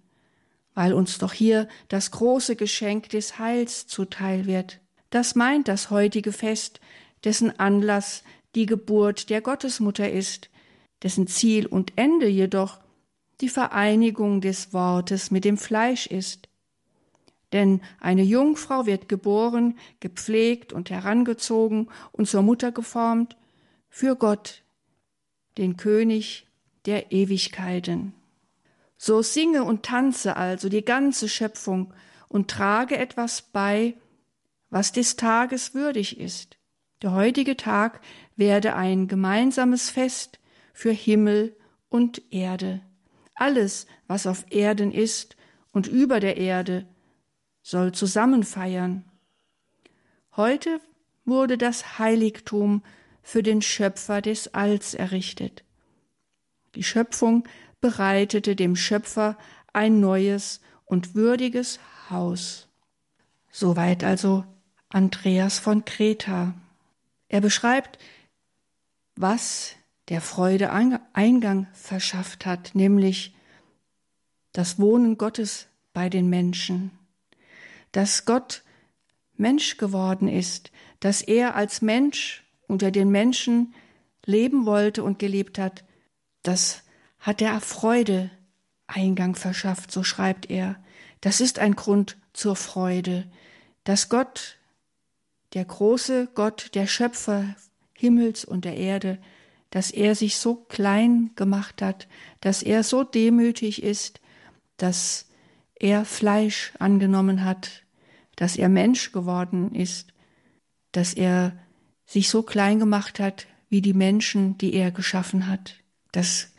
weil 0.74 0.92
uns 0.92 1.18
doch 1.18 1.32
hier 1.32 1.68
das 1.88 2.10
große 2.10 2.56
Geschenk 2.56 3.08
des 3.10 3.38
Heils 3.38 3.86
zuteil 3.86 4.46
wird. 4.46 4.80
Das 5.10 5.34
meint 5.34 5.68
das 5.68 5.90
heutige 5.90 6.32
Fest, 6.32 6.80
dessen 7.24 7.58
Anlass 7.58 8.22
die 8.54 8.66
Geburt 8.66 9.30
der 9.30 9.40
Gottesmutter 9.40 10.10
ist, 10.10 10.50
dessen 11.02 11.26
Ziel 11.26 11.66
und 11.66 11.92
Ende 11.96 12.26
jedoch 12.26 12.80
die 13.40 13.48
Vereinigung 13.48 14.40
des 14.40 14.72
Wortes 14.72 15.30
mit 15.30 15.44
dem 15.44 15.58
Fleisch 15.58 16.06
ist. 16.06 16.48
Denn 17.52 17.80
eine 18.00 18.22
Jungfrau 18.22 18.86
wird 18.86 19.08
geboren, 19.08 19.78
gepflegt 20.00 20.72
und 20.72 20.90
herangezogen 20.90 21.88
und 22.12 22.28
zur 22.28 22.42
Mutter 22.42 22.72
geformt 22.72 23.36
für 23.88 24.16
Gott, 24.16 24.62
den 25.58 25.76
König 25.76 26.46
der 26.86 27.12
Ewigkeiten. 27.12 28.14
So 28.98 29.22
singe 29.22 29.64
und 29.64 29.84
tanze 29.84 30.36
also 30.36 30.68
die 30.68 30.84
ganze 30.84 31.28
Schöpfung 31.28 31.92
und 32.28 32.50
trage 32.50 32.96
etwas 32.96 33.42
bei, 33.42 33.94
was 34.70 34.92
des 34.92 35.16
Tages 35.16 35.74
würdig 35.74 36.18
ist. 36.18 36.56
Der 37.02 37.12
heutige 37.12 37.56
Tag 37.56 38.00
werde 38.36 38.74
ein 38.74 39.06
gemeinsames 39.06 39.90
Fest 39.90 40.40
für 40.72 40.90
Himmel 40.90 41.56
und 41.88 42.22
Erde. 42.30 42.80
Alles, 43.34 43.86
was 44.06 44.26
auf 44.26 44.46
Erden 44.50 44.92
ist 44.92 45.36
und 45.72 45.86
über 45.86 46.20
der 46.20 46.38
Erde, 46.38 46.86
soll 47.66 47.90
zusammen 47.90 48.44
feiern. 48.44 49.04
Heute 50.36 50.80
wurde 51.24 51.58
das 51.58 51.98
Heiligtum 51.98 52.84
für 53.24 53.42
den 53.42 53.60
Schöpfer 53.60 54.22
des 54.22 54.54
Alls 54.54 54.94
errichtet. 54.94 55.64
Die 56.76 56.84
Schöpfung 56.84 57.42
bereitete 57.80 58.54
dem 58.54 58.76
Schöpfer 58.76 59.36
ein 59.72 59.98
neues 59.98 60.60
und 60.84 61.16
würdiges 61.16 61.80
Haus. 62.08 62.68
Soweit 63.50 64.04
also 64.04 64.44
Andreas 64.88 65.58
von 65.58 65.84
Kreta. 65.84 66.54
Er 67.26 67.40
beschreibt, 67.40 67.98
was 69.16 69.74
der 70.08 70.20
Freude 70.20 70.70
Eingang 70.70 71.66
verschafft 71.72 72.46
hat, 72.46 72.76
nämlich 72.76 73.34
das 74.52 74.78
Wohnen 74.78 75.18
Gottes 75.18 75.66
bei 75.92 76.08
den 76.08 76.28
Menschen 76.28 76.95
dass 77.96 78.26
Gott 78.26 78.62
Mensch 79.38 79.78
geworden 79.78 80.28
ist, 80.28 80.70
dass 81.00 81.22
er 81.22 81.54
als 81.54 81.80
Mensch 81.80 82.44
unter 82.68 82.90
den 82.90 83.08
Menschen 83.08 83.74
leben 84.26 84.66
wollte 84.66 85.02
und 85.02 85.18
gelebt 85.18 85.58
hat, 85.58 85.82
das 86.42 86.82
hat 87.18 87.40
der 87.40 87.58
Freude 87.62 88.30
Eingang 88.86 89.34
verschafft, 89.34 89.90
so 89.90 90.04
schreibt 90.04 90.50
er. 90.50 90.76
Das 91.22 91.40
ist 91.40 91.58
ein 91.58 91.74
Grund 91.74 92.18
zur 92.34 92.54
Freude, 92.54 93.24
dass 93.84 94.10
Gott, 94.10 94.58
der 95.54 95.64
große 95.64 96.28
Gott, 96.34 96.74
der 96.74 96.86
Schöpfer 96.86 97.56
Himmels 97.94 98.44
und 98.44 98.66
der 98.66 98.76
Erde, 98.76 99.16
dass 99.70 99.90
er 99.90 100.14
sich 100.14 100.36
so 100.36 100.56
klein 100.56 101.30
gemacht 101.34 101.80
hat, 101.80 102.08
dass 102.42 102.62
er 102.62 102.82
so 102.82 103.04
demütig 103.04 103.82
ist, 103.82 104.20
dass 104.76 105.30
er 105.76 106.04
Fleisch 106.04 106.74
angenommen 106.78 107.42
hat, 107.42 107.85
dass 108.36 108.56
er 108.56 108.68
Mensch 108.68 109.12
geworden 109.12 109.74
ist, 109.74 110.12
dass 110.92 111.14
er 111.14 111.58
sich 112.04 112.28
so 112.28 112.42
klein 112.42 112.78
gemacht 112.78 113.18
hat 113.18 113.46
wie 113.68 113.80
die 113.80 113.94
Menschen, 113.94 114.56
die 114.58 114.74
er 114.74 114.90
geschaffen 114.92 115.48
hat. 115.48 115.76
Das 116.12 116.52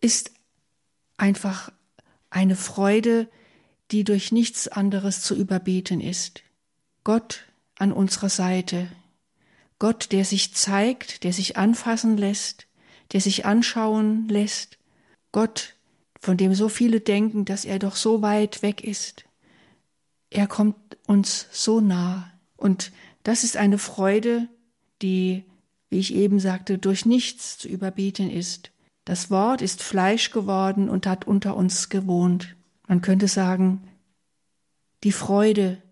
ist 0.00 0.32
einfach 1.16 1.72
eine 2.30 2.56
Freude, 2.56 3.28
die 3.90 4.04
durch 4.04 4.32
nichts 4.32 4.68
anderes 4.68 5.22
zu 5.22 5.34
überbieten 5.34 6.00
ist. 6.00 6.42
Gott 7.04 7.44
an 7.76 7.92
unserer 7.92 8.28
Seite. 8.28 8.88
Gott, 9.78 10.12
der 10.12 10.24
sich 10.24 10.54
zeigt, 10.54 11.24
der 11.24 11.32
sich 11.32 11.56
anfassen 11.56 12.16
lässt, 12.16 12.66
der 13.12 13.20
sich 13.20 13.46
anschauen 13.46 14.28
lässt. 14.28 14.78
Gott, 15.32 15.74
von 16.20 16.36
dem 16.36 16.54
so 16.54 16.68
viele 16.68 17.00
denken, 17.00 17.44
dass 17.44 17.64
er 17.64 17.78
doch 17.78 17.96
so 17.96 18.20
weit 18.20 18.62
weg 18.62 18.82
ist. 18.82 19.24
Er 20.30 20.46
kommt 20.46 20.76
uns 21.06 21.46
so 21.52 21.80
nah. 21.80 22.30
Und 22.56 22.92
das 23.22 23.44
ist 23.44 23.56
eine 23.56 23.78
Freude, 23.78 24.48
die, 25.02 25.44
wie 25.90 25.98
ich 25.98 26.14
eben 26.14 26.40
sagte, 26.40 26.78
durch 26.78 27.06
nichts 27.06 27.58
zu 27.58 27.68
überbieten 27.68 28.30
ist. 28.30 28.70
Das 29.04 29.30
Wort 29.30 29.62
ist 29.62 29.82
Fleisch 29.82 30.30
geworden 30.30 30.88
und 30.88 31.06
hat 31.06 31.26
unter 31.26 31.56
uns 31.56 31.88
gewohnt. 31.88 32.56
Man 32.86 33.00
könnte 33.00 33.28
sagen, 33.28 33.88
die 35.04 35.12
Freude 35.12 35.82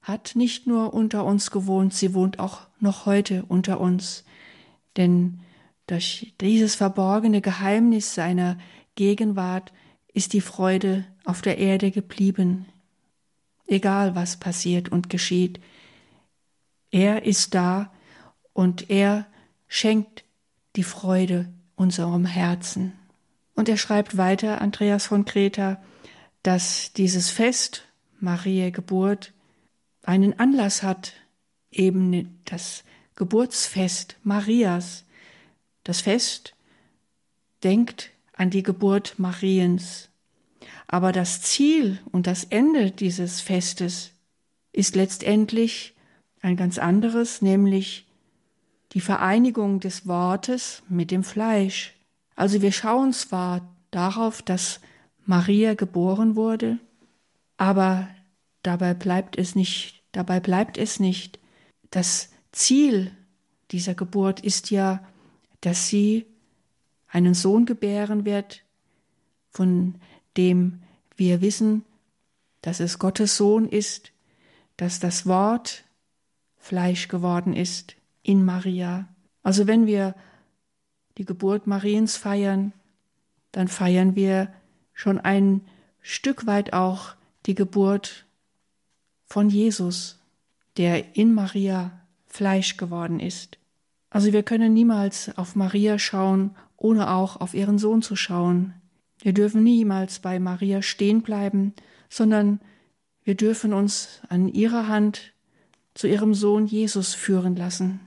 hat 0.00 0.32
nicht 0.34 0.66
nur 0.66 0.94
unter 0.94 1.24
uns 1.24 1.50
gewohnt, 1.50 1.92
sie 1.92 2.14
wohnt 2.14 2.38
auch 2.38 2.62
noch 2.80 3.06
heute 3.06 3.44
unter 3.48 3.80
uns. 3.80 4.24
Denn 4.96 5.40
durch 5.86 6.34
dieses 6.40 6.74
verborgene 6.74 7.40
Geheimnis 7.40 8.14
seiner 8.14 8.58
Gegenwart 8.94 9.72
ist 10.12 10.32
die 10.32 10.40
Freude 10.40 11.04
auf 11.24 11.42
der 11.42 11.58
Erde 11.58 11.90
geblieben. 11.90 12.66
Egal 13.66 14.14
was 14.14 14.36
passiert 14.36 14.88
und 14.90 15.10
geschieht, 15.10 15.60
er 16.90 17.24
ist 17.24 17.54
da 17.54 17.92
und 18.52 18.90
er 18.90 19.26
schenkt 19.68 20.24
die 20.76 20.84
Freude 20.84 21.52
unserem 21.74 22.24
Herzen. 22.24 22.92
Und 23.54 23.68
er 23.68 23.76
schreibt 23.76 24.16
weiter, 24.16 24.60
Andreas 24.60 25.06
von 25.06 25.24
Kreta, 25.24 25.82
dass 26.42 26.92
dieses 26.92 27.30
Fest, 27.30 27.84
Maria 28.20 28.70
Geburt, 28.70 29.32
einen 30.02 30.38
Anlass 30.38 30.82
hat, 30.82 31.14
eben 31.70 32.40
das 32.44 32.84
Geburtsfest 33.16 34.16
Marias. 34.22 35.04
Das 35.84 36.02
Fest 36.02 36.54
denkt 37.64 38.10
an 38.34 38.50
die 38.50 38.62
Geburt 38.62 39.18
Mariens. 39.18 40.05
Aber 40.88 41.12
das 41.12 41.42
Ziel 41.42 41.98
und 42.12 42.26
das 42.26 42.44
Ende 42.44 42.90
dieses 42.90 43.40
Festes 43.40 44.12
ist 44.72 44.94
letztendlich 44.94 45.94
ein 46.42 46.56
ganz 46.56 46.78
anderes, 46.78 47.42
nämlich 47.42 48.06
die 48.92 49.00
Vereinigung 49.00 49.80
des 49.80 50.06
Wortes 50.06 50.82
mit 50.88 51.10
dem 51.10 51.24
Fleisch. 51.24 51.94
Also 52.36 52.62
wir 52.62 52.72
schauen 52.72 53.12
zwar 53.12 53.74
darauf, 53.90 54.42
dass 54.42 54.80
Maria 55.24 55.74
geboren 55.74 56.36
wurde, 56.36 56.78
aber 57.56 58.08
dabei 58.62 58.94
bleibt 58.94 59.36
es 59.36 59.54
nicht, 59.54 60.02
dabei 60.12 60.38
bleibt 60.38 60.78
es 60.78 61.00
nicht. 61.00 61.40
Das 61.90 62.30
Ziel 62.52 63.10
dieser 63.70 63.94
Geburt 63.94 64.40
ist 64.40 64.70
ja, 64.70 65.04
dass 65.62 65.88
sie 65.88 66.26
einen 67.08 67.34
Sohn 67.34 67.66
gebären 67.66 68.24
wird, 68.24 68.62
von 69.50 69.96
dem 70.36 70.82
wir 71.16 71.40
wissen, 71.40 71.84
dass 72.62 72.80
es 72.80 72.98
Gottes 72.98 73.36
Sohn 73.36 73.68
ist, 73.68 74.12
dass 74.76 75.00
das 75.00 75.26
Wort 75.26 75.84
Fleisch 76.58 77.08
geworden 77.08 77.54
ist 77.54 77.94
in 78.22 78.44
Maria. 78.44 79.08
Also 79.42 79.66
wenn 79.66 79.86
wir 79.86 80.14
die 81.16 81.24
Geburt 81.24 81.66
Mariens 81.66 82.16
feiern, 82.16 82.72
dann 83.52 83.68
feiern 83.68 84.16
wir 84.16 84.52
schon 84.92 85.18
ein 85.18 85.62
Stück 86.00 86.46
weit 86.46 86.72
auch 86.72 87.14
die 87.46 87.54
Geburt 87.54 88.26
von 89.24 89.48
Jesus, 89.48 90.18
der 90.76 91.16
in 91.16 91.32
Maria 91.34 91.92
Fleisch 92.26 92.76
geworden 92.76 93.20
ist. 93.20 93.58
Also 94.10 94.32
wir 94.32 94.42
können 94.42 94.74
niemals 94.74 95.36
auf 95.38 95.56
Maria 95.56 95.98
schauen, 95.98 96.54
ohne 96.76 97.10
auch 97.10 97.40
auf 97.40 97.54
ihren 97.54 97.78
Sohn 97.78 98.02
zu 98.02 98.16
schauen. 98.16 98.74
Wir 99.26 99.32
dürfen 99.32 99.64
niemals 99.64 100.20
bei 100.20 100.38
Maria 100.38 100.82
stehen 100.82 101.22
bleiben, 101.22 101.74
sondern 102.08 102.60
wir 103.24 103.34
dürfen 103.34 103.72
uns 103.72 104.20
an 104.28 104.46
ihrer 104.46 104.86
Hand 104.86 105.32
zu 105.94 106.06
ihrem 106.06 106.32
Sohn 106.32 106.66
Jesus 106.66 107.12
führen 107.12 107.56
lassen. 107.56 107.98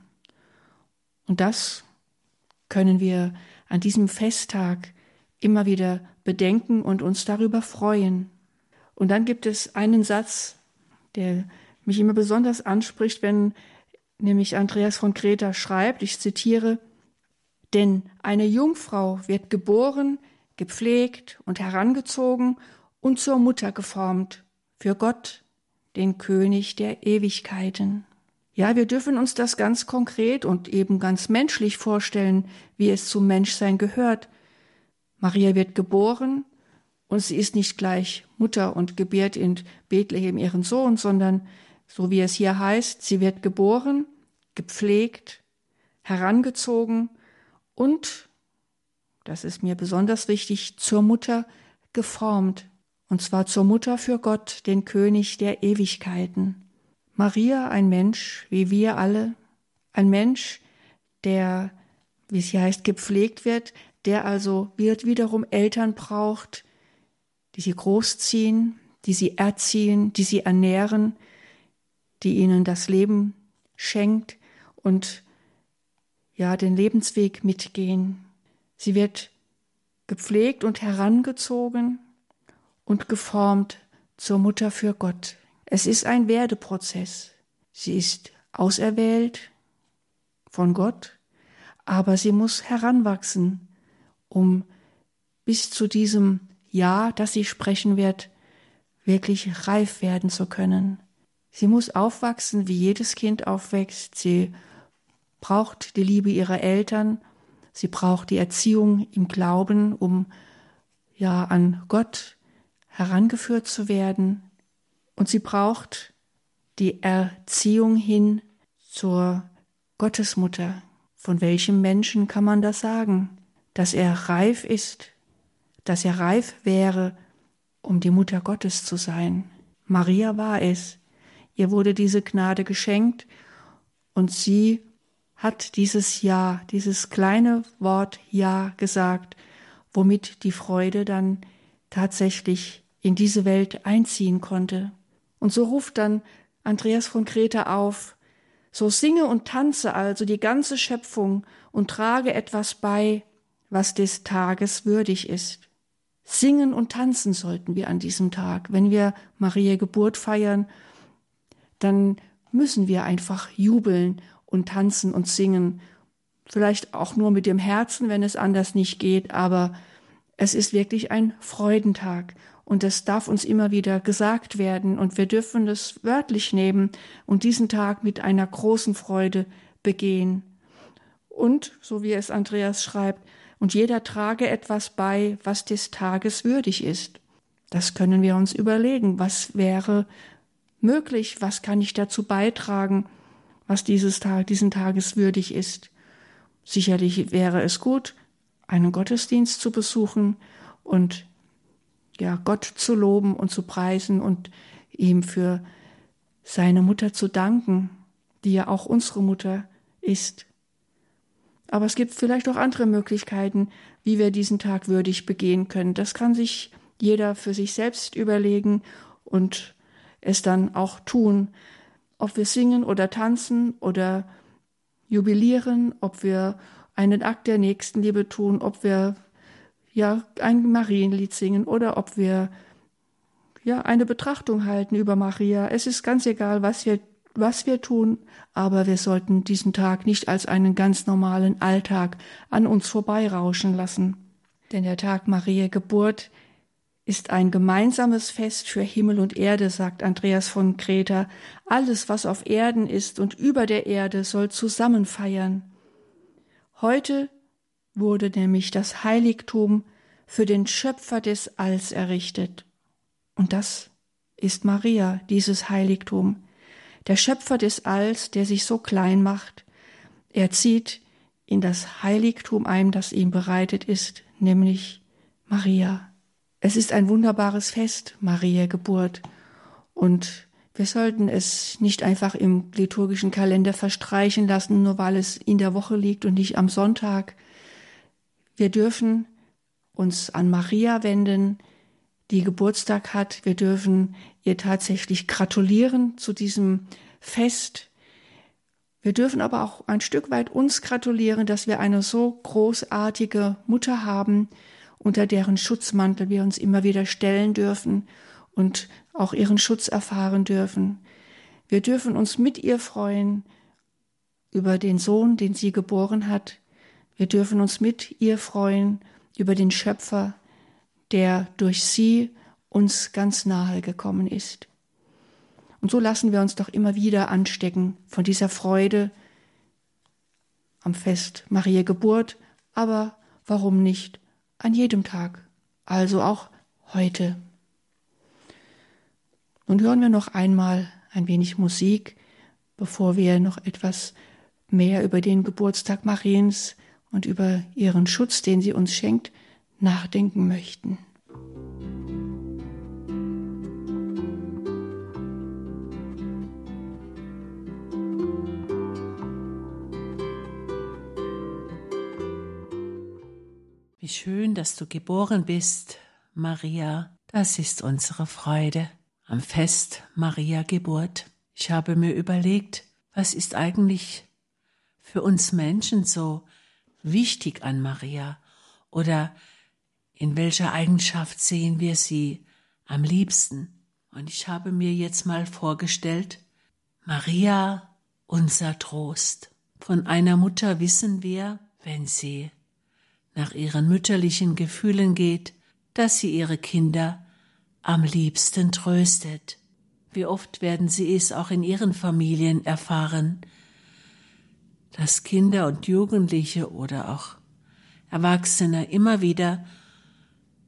Und 1.28 1.42
das 1.42 1.84
können 2.70 3.02
wir 3.02 3.34
an 3.68 3.82
diesem 3.82 4.08
Festtag 4.08 4.94
immer 5.42 5.66
wieder 5.66 6.00
bedenken 6.24 6.84
und 6.84 7.02
uns 7.02 7.26
darüber 7.26 7.62
freuen. 7.62 8.30
Und 8.96 9.10
dann 9.10 9.26
gibt 9.26 9.46
es 9.46 9.76
einen 9.76 10.06
Satz, 10.06 10.56
der 11.16 11.44
mich 11.84 12.00
immer 12.00 12.14
besonders 12.14 12.66
anspricht, 12.66 13.22
wenn 13.22 13.54
nämlich 14.20 14.56
Andreas 14.56 14.96
von 14.96 15.14
Kreta 15.14 15.54
schreibt, 15.54 16.02
ich 16.02 16.18
zitiere, 16.18 16.80
denn 17.74 18.04
eine 18.24 18.46
Jungfrau 18.46 19.20
wird 19.28 19.50
geboren, 19.50 20.18
gepflegt 20.60 21.40
und 21.46 21.62
herangezogen 21.62 22.58
und 23.00 23.18
zur 23.18 23.40
Mutter 23.40 23.72
geformt 23.72 24.44
für 24.78 24.94
Gott, 24.94 25.46
den 25.96 26.18
König 26.18 26.76
der 26.76 27.08
Ewigkeiten. 27.08 28.06
Ja, 28.54 28.76
wir 28.76 28.86
dürfen 28.86 29.18
uns 29.18 29.34
das 29.34 29.56
ganz 29.56 29.86
konkret 29.86 30.44
und 30.44 30.68
eben 30.68 31.00
ganz 31.00 31.30
menschlich 31.30 31.78
vorstellen, 31.78 32.50
wie 32.76 32.90
es 32.90 33.08
zum 33.08 33.26
Menschsein 33.26 33.78
gehört. 33.78 34.28
Maria 35.18 35.56
wird 35.56 35.76
geboren 35.76 36.44
und 37.08 37.22
sie 37.22 37.38
ist 37.38 37.56
nicht 37.56 37.78
gleich 37.78 38.28
Mutter 38.38 38.76
und 38.76 38.98
gebiert 38.98 39.38
in 39.38 39.62
Bethlehem 39.88 40.38
ihren 40.38 40.64
Sohn, 40.64 40.98
sondern 40.98 41.48
so 41.88 42.12
wie 42.12 42.20
es 42.20 42.34
hier 42.34 42.60
heißt, 42.60 43.02
sie 43.02 43.22
wird 43.22 43.42
geboren, 43.42 44.06
gepflegt, 44.56 45.42
herangezogen 46.02 47.10
und, 47.76 48.29
das 49.30 49.44
ist 49.44 49.62
mir 49.62 49.76
besonders 49.76 50.28
wichtig, 50.28 50.78
zur 50.78 51.04
Mutter 51.04 51.46
geformt, 51.94 52.66
und 53.10 53.22
zwar 53.22 53.46
zur 53.46 53.64
Mutter 53.64 54.00
für 54.00 54.18
Gott, 54.18 54.66
den 54.66 54.86
König 54.86 55.38
der 55.38 55.62
Ewigkeiten. 55.62 56.68
Maria, 57.14 57.70
ein 57.70 57.90
Mensch 57.90 58.48
wie 58.50 58.72
wir 58.72 58.98
alle, 58.98 59.36
ein 59.94 60.10
Mensch, 60.10 60.62
der, 61.24 61.70
wie 62.30 62.40
es 62.40 62.48
hier 62.48 62.62
heißt, 62.62 62.84
gepflegt 62.84 63.46
wird, 63.46 63.72
der 64.06 64.26
also 64.26 64.72
wird 64.78 65.06
wiederum 65.06 65.46
Eltern 65.52 65.94
braucht, 65.94 66.66
die 67.54 67.62
sie 67.62 67.76
großziehen, 67.76 68.80
die 69.06 69.14
sie 69.14 69.38
erziehen, 69.38 70.12
die 70.12 70.24
sie 70.24 70.40
ernähren, 70.40 71.16
die 72.24 72.38
ihnen 72.38 72.64
das 72.64 72.90
Leben 72.90 73.36
schenkt 73.76 74.38
und 74.76 75.24
ja, 76.34 76.58
den 76.58 76.76
Lebensweg 76.76 77.44
mitgehen. 77.44 78.26
Sie 78.80 78.96
wird 78.96 79.30
gepflegt 80.08 80.64
und 80.64 80.82
herangezogen 80.82 82.00
und 82.86 83.10
geformt 83.10 83.78
zur 84.16 84.40
Mutter 84.40 84.72
für 84.72 84.94
Gott. 84.94 85.36
Es 85.66 85.86
ist 85.86 86.06
ein 86.06 86.30
Werdeprozess. 86.30 87.32
Sie 87.74 87.98
ist 87.98 88.32
auserwählt 88.54 89.52
von 90.50 90.74
Gott, 90.74 91.20
aber 91.84 92.16
sie 92.16 92.32
muss 92.32 92.64
heranwachsen, 92.64 93.68
um 94.30 94.64
bis 95.44 95.70
zu 95.70 95.88
diesem 95.88 96.48
Ja, 96.70 97.12
das 97.12 97.34
sie 97.34 97.44
sprechen 97.44 97.98
wird, 97.98 98.30
wirklich 99.04 99.68
reif 99.68 100.02
werden 100.02 100.30
zu 100.30 100.46
können. 100.46 101.04
Sie 101.52 101.68
muss 101.68 101.90
aufwachsen, 101.90 102.70
wie 102.70 102.78
jedes 102.78 103.16
Kind 103.16 103.46
aufwächst. 103.46 104.16
Sie 104.16 104.54
braucht 105.42 105.98
die 105.98 106.04
Liebe 106.04 106.30
ihrer 106.30 106.62
Eltern, 106.62 107.20
sie 107.80 107.88
braucht 107.88 108.30
die 108.30 108.38
Erziehung 108.38 109.08
im 109.14 109.30
Glauben, 109.30 109.94
um 109.94 110.26
ja 111.16 111.46
an 111.46 111.82
Gott 111.88 112.36
herangeführt 112.88 113.68
zu 113.68 113.88
werden, 113.88 114.44
und 115.16 115.30
sie 115.30 115.40
braucht 115.40 116.14
die 116.78 117.02
Erziehung 117.02 117.96
hin 117.96 118.42
zur 118.90 119.44
Gottesmutter. 119.98 120.82
Von 121.16 121.40
welchem 121.40 121.80
Menschen 121.80 122.28
kann 122.28 122.44
man 122.44 122.62
das 122.62 122.82
sagen? 122.82 123.38
Dass 123.74 123.94
er 123.94 124.14
reif 124.14 124.66
ist, 124.66 125.12
dass 125.86 126.04
er 126.04 126.20
reif 126.20 126.56
wäre, 126.64 127.18
um 127.82 128.02
die 128.02 128.12
Mutter 128.12 128.42
Gottes 128.42 128.84
zu 128.84 128.98
sein. 128.98 129.50
Maria 129.86 130.36
war 130.36 130.62
es. 130.62 130.98
Ihr 131.56 131.72
wurde 131.72 131.94
diese 131.94 132.22
Gnade 132.22 132.66
geschenkt 132.66 133.26
und 134.14 134.32
sie 134.32 134.82
hat 135.40 135.78
dieses 135.78 136.22
Ja, 136.22 136.62
dieses 136.70 137.10
kleine 137.10 137.64
Wort 137.80 138.20
Ja 138.30 138.74
gesagt, 138.76 139.38
womit 139.94 140.44
die 140.44 140.52
Freude 140.52 141.06
dann 141.06 141.40
tatsächlich 141.90 142.84
in 143.02 143.16
diese 143.16 143.46
Welt 143.46 143.86
einziehen 143.86 144.42
konnte. 144.42 144.92
Und 145.40 145.54
so 145.54 145.64
ruft 145.64 145.98
dann 145.98 146.22
Andreas 146.66 147.08
von 147.08 147.24
Kreta 147.24 147.74
auf, 147.76 148.18
so 148.72 148.90
singe 148.90 149.26
und 149.26 149.46
tanze 149.46 149.96
also 149.96 150.26
die 150.26 150.42
ganze 150.42 150.78
Schöpfung 150.78 151.46
und 151.72 151.90
trage 151.90 152.34
etwas 152.34 152.76
bei, 152.76 153.24
was 153.70 153.94
des 153.94 154.24
Tages 154.24 154.86
würdig 154.86 155.30
ist. 155.30 155.62
Singen 156.26 156.74
und 156.74 156.92
tanzen 156.92 157.34
sollten 157.34 157.76
wir 157.76 157.88
an 157.88 157.98
diesem 157.98 158.30
Tag. 158.30 158.72
Wenn 158.72 158.92
wir 158.92 159.14
Maria 159.38 159.78
Geburt 159.78 160.18
feiern, 160.18 160.68
dann 161.80 162.18
müssen 162.52 162.90
wir 162.90 163.04
einfach 163.04 163.50
jubeln 163.52 164.22
und 164.50 164.70
tanzen 164.70 165.14
und 165.14 165.28
singen. 165.28 165.82
Vielleicht 166.46 166.94
auch 166.94 167.16
nur 167.16 167.32
mit 167.32 167.46
dem 167.46 167.60
Herzen, 167.60 168.10
wenn 168.10 168.24
es 168.24 168.36
anders 168.36 168.76
nicht 168.76 169.00
geht, 169.00 169.32
aber 169.32 169.74
es 170.38 170.56
ist 170.56 170.74
wirklich 170.74 171.12
ein 171.12 171.34
Freudentag. 171.40 172.34
Und 172.66 172.84
es 172.84 173.04
darf 173.04 173.28
uns 173.28 173.46
immer 173.46 173.72
wieder 173.72 174.00
gesagt 174.00 174.58
werden 174.60 175.00
und 175.00 175.18
wir 175.18 175.26
dürfen 175.26 175.68
es 175.68 176.00
wörtlich 176.04 176.54
nehmen 176.54 176.92
und 177.26 177.44
diesen 177.44 177.68
Tag 177.68 178.04
mit 178.04 178.20
einer 178.20 178.46
großen 178.46 178.94
Freude 178.94 179.46
begehen. 179.82 180.44
Und, 181.30 181.78
so 181.82 182.04
wie 182.04 182.14
es 182.14 182.30
Andreas 182.30 182.84
schreibt, 182.84 183.28
und 183.60 183.74
jeder 183.74 184.04
trage 184.04 184.48
etwas 184.48 184.92
bei, 184.92 185.38
was 185.44 185.66
des 185.66 185.92
Tages 185.92 186.44
würdig 186.44 186.84
ist. 186.84 187.20
Das 187.70 187.94
können 187.94 188.22
wir 188.22 188.36
uns 188.36 188.54
überlegen. 188.54 189.20
Was 189.20 189.56
wäre 189.56 190.06
möglich? 190.80 191.38
Was 191.42 191.62
kann 191.62 191.82
ich 191.82 191.94
dazu 191.94 192.24
beitragen, 192.24 193.06
was 193.70 193.84
dieses 193.84 194.20
Tag, 194.20 194.48
diesen 194.48 194.72
Tages 194.72 195.16
würdig 195.16 195.54
ist? 195.54 195.92
Sicherlich 196.64 197.32
wäre 197.32 197.62
es 197.62 197.80
gut, 197.80 198.16
einen 198.66 198.92
Gottesdienst 198.92 199.62
zu 199.62 199.72
besuchen 199.72 200.38
und 200.84 201.28
ja, 202.20 202.42
Gott 202.44 202.64
zu 202.64 202.96
loben 202.96 203.36
und 203.36 203.52
zu 203.52 203.62
preisen 203.62 204.22
und 204.22 204.50
ihm 204.92 205.22
für 205.22 205.64
seine 206.44 206.82
Mutter 206.82 207.14
zu 207.14 207.28
danken, 207.28 207.92
die 208.44 208.54
ja 208.54 208.68
auch 208.68 208.88
unsere 208.88 209.22
Mutter 209.22 209.70
ist. 210.02 210.48
Aber 211.70 211.86
es 211.86 211.94
gibt 211.94 212.16
vielleicht 212.16 212.50
auch 212.50 212.56
andere 212.56 212.88
Möglichkeiten, 212.88 213.70
wie 214.04 214.18
wir 214.18 214.32
diesen 214.32 214.58
Tag 214.58 214.88
würdig 214.88 215.28
begehen 215.28 215.68
können. 215.68 215.94
Das 215.94 216.16
kann 216.16 216.34
sich 216.34 216.72
jeder 217.00 217.36
für 217.36 217.54
sich 217.54 217.74
selbst 217.74 218.16
überlegen 218.16 218.82
und 219.26 219.76
es 220.22 220.42
dann 220.42 220.74
auch 220.74 221.00
tun. 221.02 221.50
Ob 222.20 222.38
wir 222.38 222.46
singen 222.46 222.84
oder 222.84 223.10
tanzen 223.10 223.74
oder 223.80 224.28
jubilieren, 225.08 225.96
ob 226.02 226.22
wir 226.22 226.60
einen 226.96 227.24
Akt 227.24 227.48
der 227.48 227.58
Nächstenliebe 227.58 228.30
tun, 228.30 228.62
ob 228.62 228.84
wir 228.84 229.16
ja 229.92 230.24
ein 230.40 230.72
Marienlied 230.72 231.34
singen 231.34 231.64
oder 231.64 231.98
ob 231.98 232.16
wir 232.18 232.52
ja 233.64 233.82
eine 233.82 234.06
Betrachtung 234.06 234.66
halten 234.66 234.96
über 234.96 235.16
Maria. 235.16 235.68
Es 235.68 235.88
ist 235.88 236.04
ganz 236.04 236.26
egal, 236.28 236.62
was 236.62 236.86
wir 236.86 237.00
was 237.36 237.66
wir 237.66 237.82
tun, 237.82 238.18
aber 238.54 238.88
wir 238.88 238.98
sollten 238.98 239.44
diesen 239.44 239.72
Tag 239.74 240.06
nicht 240.06 240.28
als 240.28 240.46
einen 240.46 240.76
ganz 240.76 241.08
normalen 241.08 241.62
Alltag 241.62 242.18
an 242.50 242.68
uns 242.68 242.88
vorbeirauschen 242.88 243.76
lassen. 243.76 244.18
Denn 244.72 244.84
der 244.84 244.98
Tag 244.98 245.28
Maria 245.28 245.68
Geburt 245.68 246.32
ist 247.10 247.32
ein 247.32 247.50
gemeinsames 247.50 248.30
Fest 248.30 248.70
für 248.70 248.84
Himmel 248.84 249.20
und 249.20 249.36
Erde, 249.36 249.72
sagt 249.72 250.04
Andreas 250.04 250.48
von 250.48 250.78
Kreta. 250.78 251.28
Alles, 251.66 252.08
was 252.08 252.28
auf 252.28 252.46
Erden 252.46 252.88
ist 252.88 253.20
und 253.20 253.34
über 253.34 253.66
der 253.66 253.88
Erde, 253.88 254.24
soll 254.24 254.50
zusammen 254.50 255.08
feiern. 255.08 255.64
Heute 256.82 257.32
wurde 257.96 258.30
nämlich 258.30 258.70
das 258.70 259.04
Heiligtum 259.04 259.86
für 260.28 260.46
den 260.46 260.68
Schöpfer 260.68 261.20
des 261.20 261.58
Alls 261.58 261.92
errichtet. 261.92 262.68
Und 263.34 263.54
das 263.54 263.90
ist 264.38 264.64
Maria, 264.64 265.20
dieses 265.32 265.72
Heiligtum. 265.72 266.44
Der 267.08 267.16
Schöpfer 267.16 267.58
des 267.58 267.86
Alls, 267.86 268.30
der 268.30 268.46
sich 268.46 268.66
so 268.66 268.78
klein 268.78 269.24
macht, 269.24 269.66
er 270.30 270.52
zieht 270.52 271.02
in 271.48 271.60
das 271.60 272.04
Heiligtum 272.04 272.68
ein, 272.68 272.92
das 272.92 273.14
ihm 273.14 273.32
bereitet 273.32 273.86
ist, 273.86 274.22
nämlich 274.40 275.02
Maria. 275.48 276.09
Es 276.62 276.76
ist 276.76 276.92
ein 276.92 277.08
wunderbares 277.08 277.72
Fest, 277.72 278.16
Maria 278.20 278.68
Geburt, 278.68 279.22
und 279.94 280.48
wir 280.74 280.86
sollten 280.86 281.28
es 281.28 281.82
nicht 281.82 282.04
einfach 282.04 282.36
im 282.36 282.72
liturgischen 282.74 283.32
Kalender 283.32 283.74
verstreichen 283.74 284.48
lassen, 284.48 284.82
nur 284.82 284.98
weil 284.98 285.18
es 285.18 285.36
in 285.36 285.58
der 285.58 285.74
Woche 285.74 285.98
liegt 285.98 286.24
und 286.24 286.36
nicht 286.36 286.58
am 286.58 286.70
Sonntag. 286.70 287.36
Wir 288.56 288.70
dürfen 288.70 289.26
uns 289.94 290.30
an 290.30 290.50
Maria 290.50 291.04
wenden, 291.04 291.58
die 292.32 292.44
Geburtstag 292.44 293.14
hat. 293.14 293.42
Wir 293.44 293.56
dürfen 293.56 294.16
ihr 294.44 294.56
tatsächlich 294.56 295.28
gratulieren 295.28 296.18
zu 296.18 296.32
diesem 296.32 296.88
Fest. 297.20 297.90
Wir 299.02 299.12
dürfen 299.12 299.42
aber 299.42 299.64
auch 299.64 299.88
ein 299.88 300.00
Stück 300.00 300.32
weit 300.32 300.50
uns 300.50 300.82
gratulieren, 300.82 301.46
dass 301.46 301.68
wir 301.68 301.82
eine 301.82 302.02
so 302.02 302.40
großartige 302.44 303.58
Mutter 303.68 304.06
haben, 304.06 304.48
unter 305.00 305.26
deren 305.26 305.58
Schutzmantel 305.58 306.30
wir 306.30 306.44
uns 306.44 306.58
immer 306.58 306.84
wieder 306.84 307.06
stellen 307.06 307.54
dürfen 307.54 308.08
und 308.52 308.90
auch 309.14 309.34
ihren 309.34 309.58
Schutz 309.58 309.88
erfahren 309.88 310.44
dürfen. 310.44 311.00
Wir 311.68 311.82
dürfen 311.82 312.16
uns 312.16 312.38
mit 312.38 312.58
ihr 312.58 312.78
freuen 312.78 313.44
über 314.52 314.78
den 314.78 314.98
Sohn, 314.98 315.38
den 315.38 315.54
sie 315.54 315.72
geboren 315.72 316.28
hat. 316.28 316.58
Wir 317.16 317.28
dürfen 317.28 317.62
uns 317.62 317.80
mit 317.80 318.20
ihr 318.20 318.38
freuen 318.38 319.00
über 319.38 319.56
den 319.56 319.72
Schöpfer, 319.72 320.36
der 321.12 321.48
durch 321.58 321.84
sie 321.84 322.32
uns 322.68 323.12
ganz 323.14 323.46
nahe 323.46 323.82
gekommen 323.82 324.28
ist. 324.28 324.68
Und 325.82 325.92
so 325.92 326.00
lassen 326.00 326.32
wir 326.32 326.42
uns 326.42 326.56
doch 326.56 326.70
immer 326.70 326.96
wieder 326.96 327.30
anstecken 327.30 327.98
von 328.08 328.24
dieser 328.24 328.50
Freude 328.50 329.12
am 330.82 330.94
Fest 330.94 331.46
Maria 331.50 331.84
Geburt, 331.84 332.38
aber 332.74 333.18
warum 333.46 333.82
nicht 333.84 334.20
an 334.60 334.74
jedem 334.74 335.04
Tag, 335.04 335.44
also 335.86 336.22
auch 336.22 336.50
heute. 336.94 337.36
Nun 339.68 339.82
hören 339.82 340.02
wir 340.02 340.10
noch 340.10 340.30
einmal 340.30 340.92
ein 341.12 341.28
wenig 341.28 341.58
Musik, 341.58 342.16
bevor 342.78 343.18
wir 343.18 343.40
noch 343.40 343.58
etwas 343.66 344.14
mehr 344.70 345.04
über 345.04 345.22
den 345.22 345.44
Geburtstag 345.44 346.06
Mariens 346.06 346.76
und 347.12 347.26
über 347.26 347.64
ihren 347.74 348.06
Schutz, 348.06 348.42
den 348.42 348.62
sie 348.62 348.74
uns 348.74 348.94
schenkt, 348.94 349.32
nachdenken 349.80 350.48
möchten. 350.48 351.00
Wie 364.10 364.14
schön, 364.16 364.56
dass 364.56 364.76
du 364.76 364.88
geboren 364.88 365.46
bist, 365.46 365.98
Maria. 366.34 367.16
Das 367.28 367.60
ist 367.60 367.84
unsere 367.84 368.26
Freude 368.26 368.90
am 369.26 369.40
Fest 369.40 370.02
Maria 370.16 370.64
Geburt. 370.64 371.30
Ich 371.54 371.70
habe 371.70 371.96
mir 371.96 372.16
überlegt, 372.16 372.86
was 373.14 373.36
ist 373.36 373.54
eigentlich 373.54 374.26
für 375.00 375.22
uns 375.22 375.52
Menschen 375.52 376.06
so 376.06 376.48
wichtig 377.04 377.62
an 377.64 377.82
Maria 377.82 378.40
oder 378.90 379.36
in 380.16 380.36
welcher 380.36 380.74
Eigenschaft 380.74 381.40
sehen 381.40 381.80
wir 381.80 381.96
sie 381.96 382.48
am 382.86 383.04
liebsten? 383.04 383.86
Und 384.10 384.32
ich 384.32 384.48
habe 384.48 384.72
mir 384.72 384.92
jetzt 384.92 385.28
mal 385.28 385.46
vorgestellt, 385.46 386.44
Maria, 387.06 387.96
unser 388.26 388.80
Trost. 388.80 389.52
Von 389.80 390.08
einer 390.08 390.36
Mutter 390.36 390.80
wissen 390.80 391.22
wir, 391.22 391.60
wenn 391.84 392.08
sie 392.08 392.50
nach 393.40 393.54
ihren 393.54 393.88
mütterlichen 393.88 394.56
Gefühlen 394.56 395.16
geht, 395.16 395.54
dass 395.94 396.20
sie 396.20 396.30
ihre 396.30 396.58
Kinder 396.58 397.26
am 397.82 398.04
liebsten 398.04 398.74
tröstet. 398.74 399.60
Wie 400.12 400.26
oft 400.26 400.62
werden 400.62 400.90
sie 400.90 401.16
es 401.16 401.32
auch 401.32 401.50
in 401.50 401.64
ihren 401.64 401.94
Familien 401.94 402.66
erfahren, 402.66 403.40
dass 404.92 405.24
Kinder 405.24 405.68
und 405.68 405.88
Jugendliche 405.88 406.74
oder 406.74 407.08
auch 407.08 407.38
Erwachsene 408.10 408.92
immer 408.92 409.22
wieder 409.22 409.64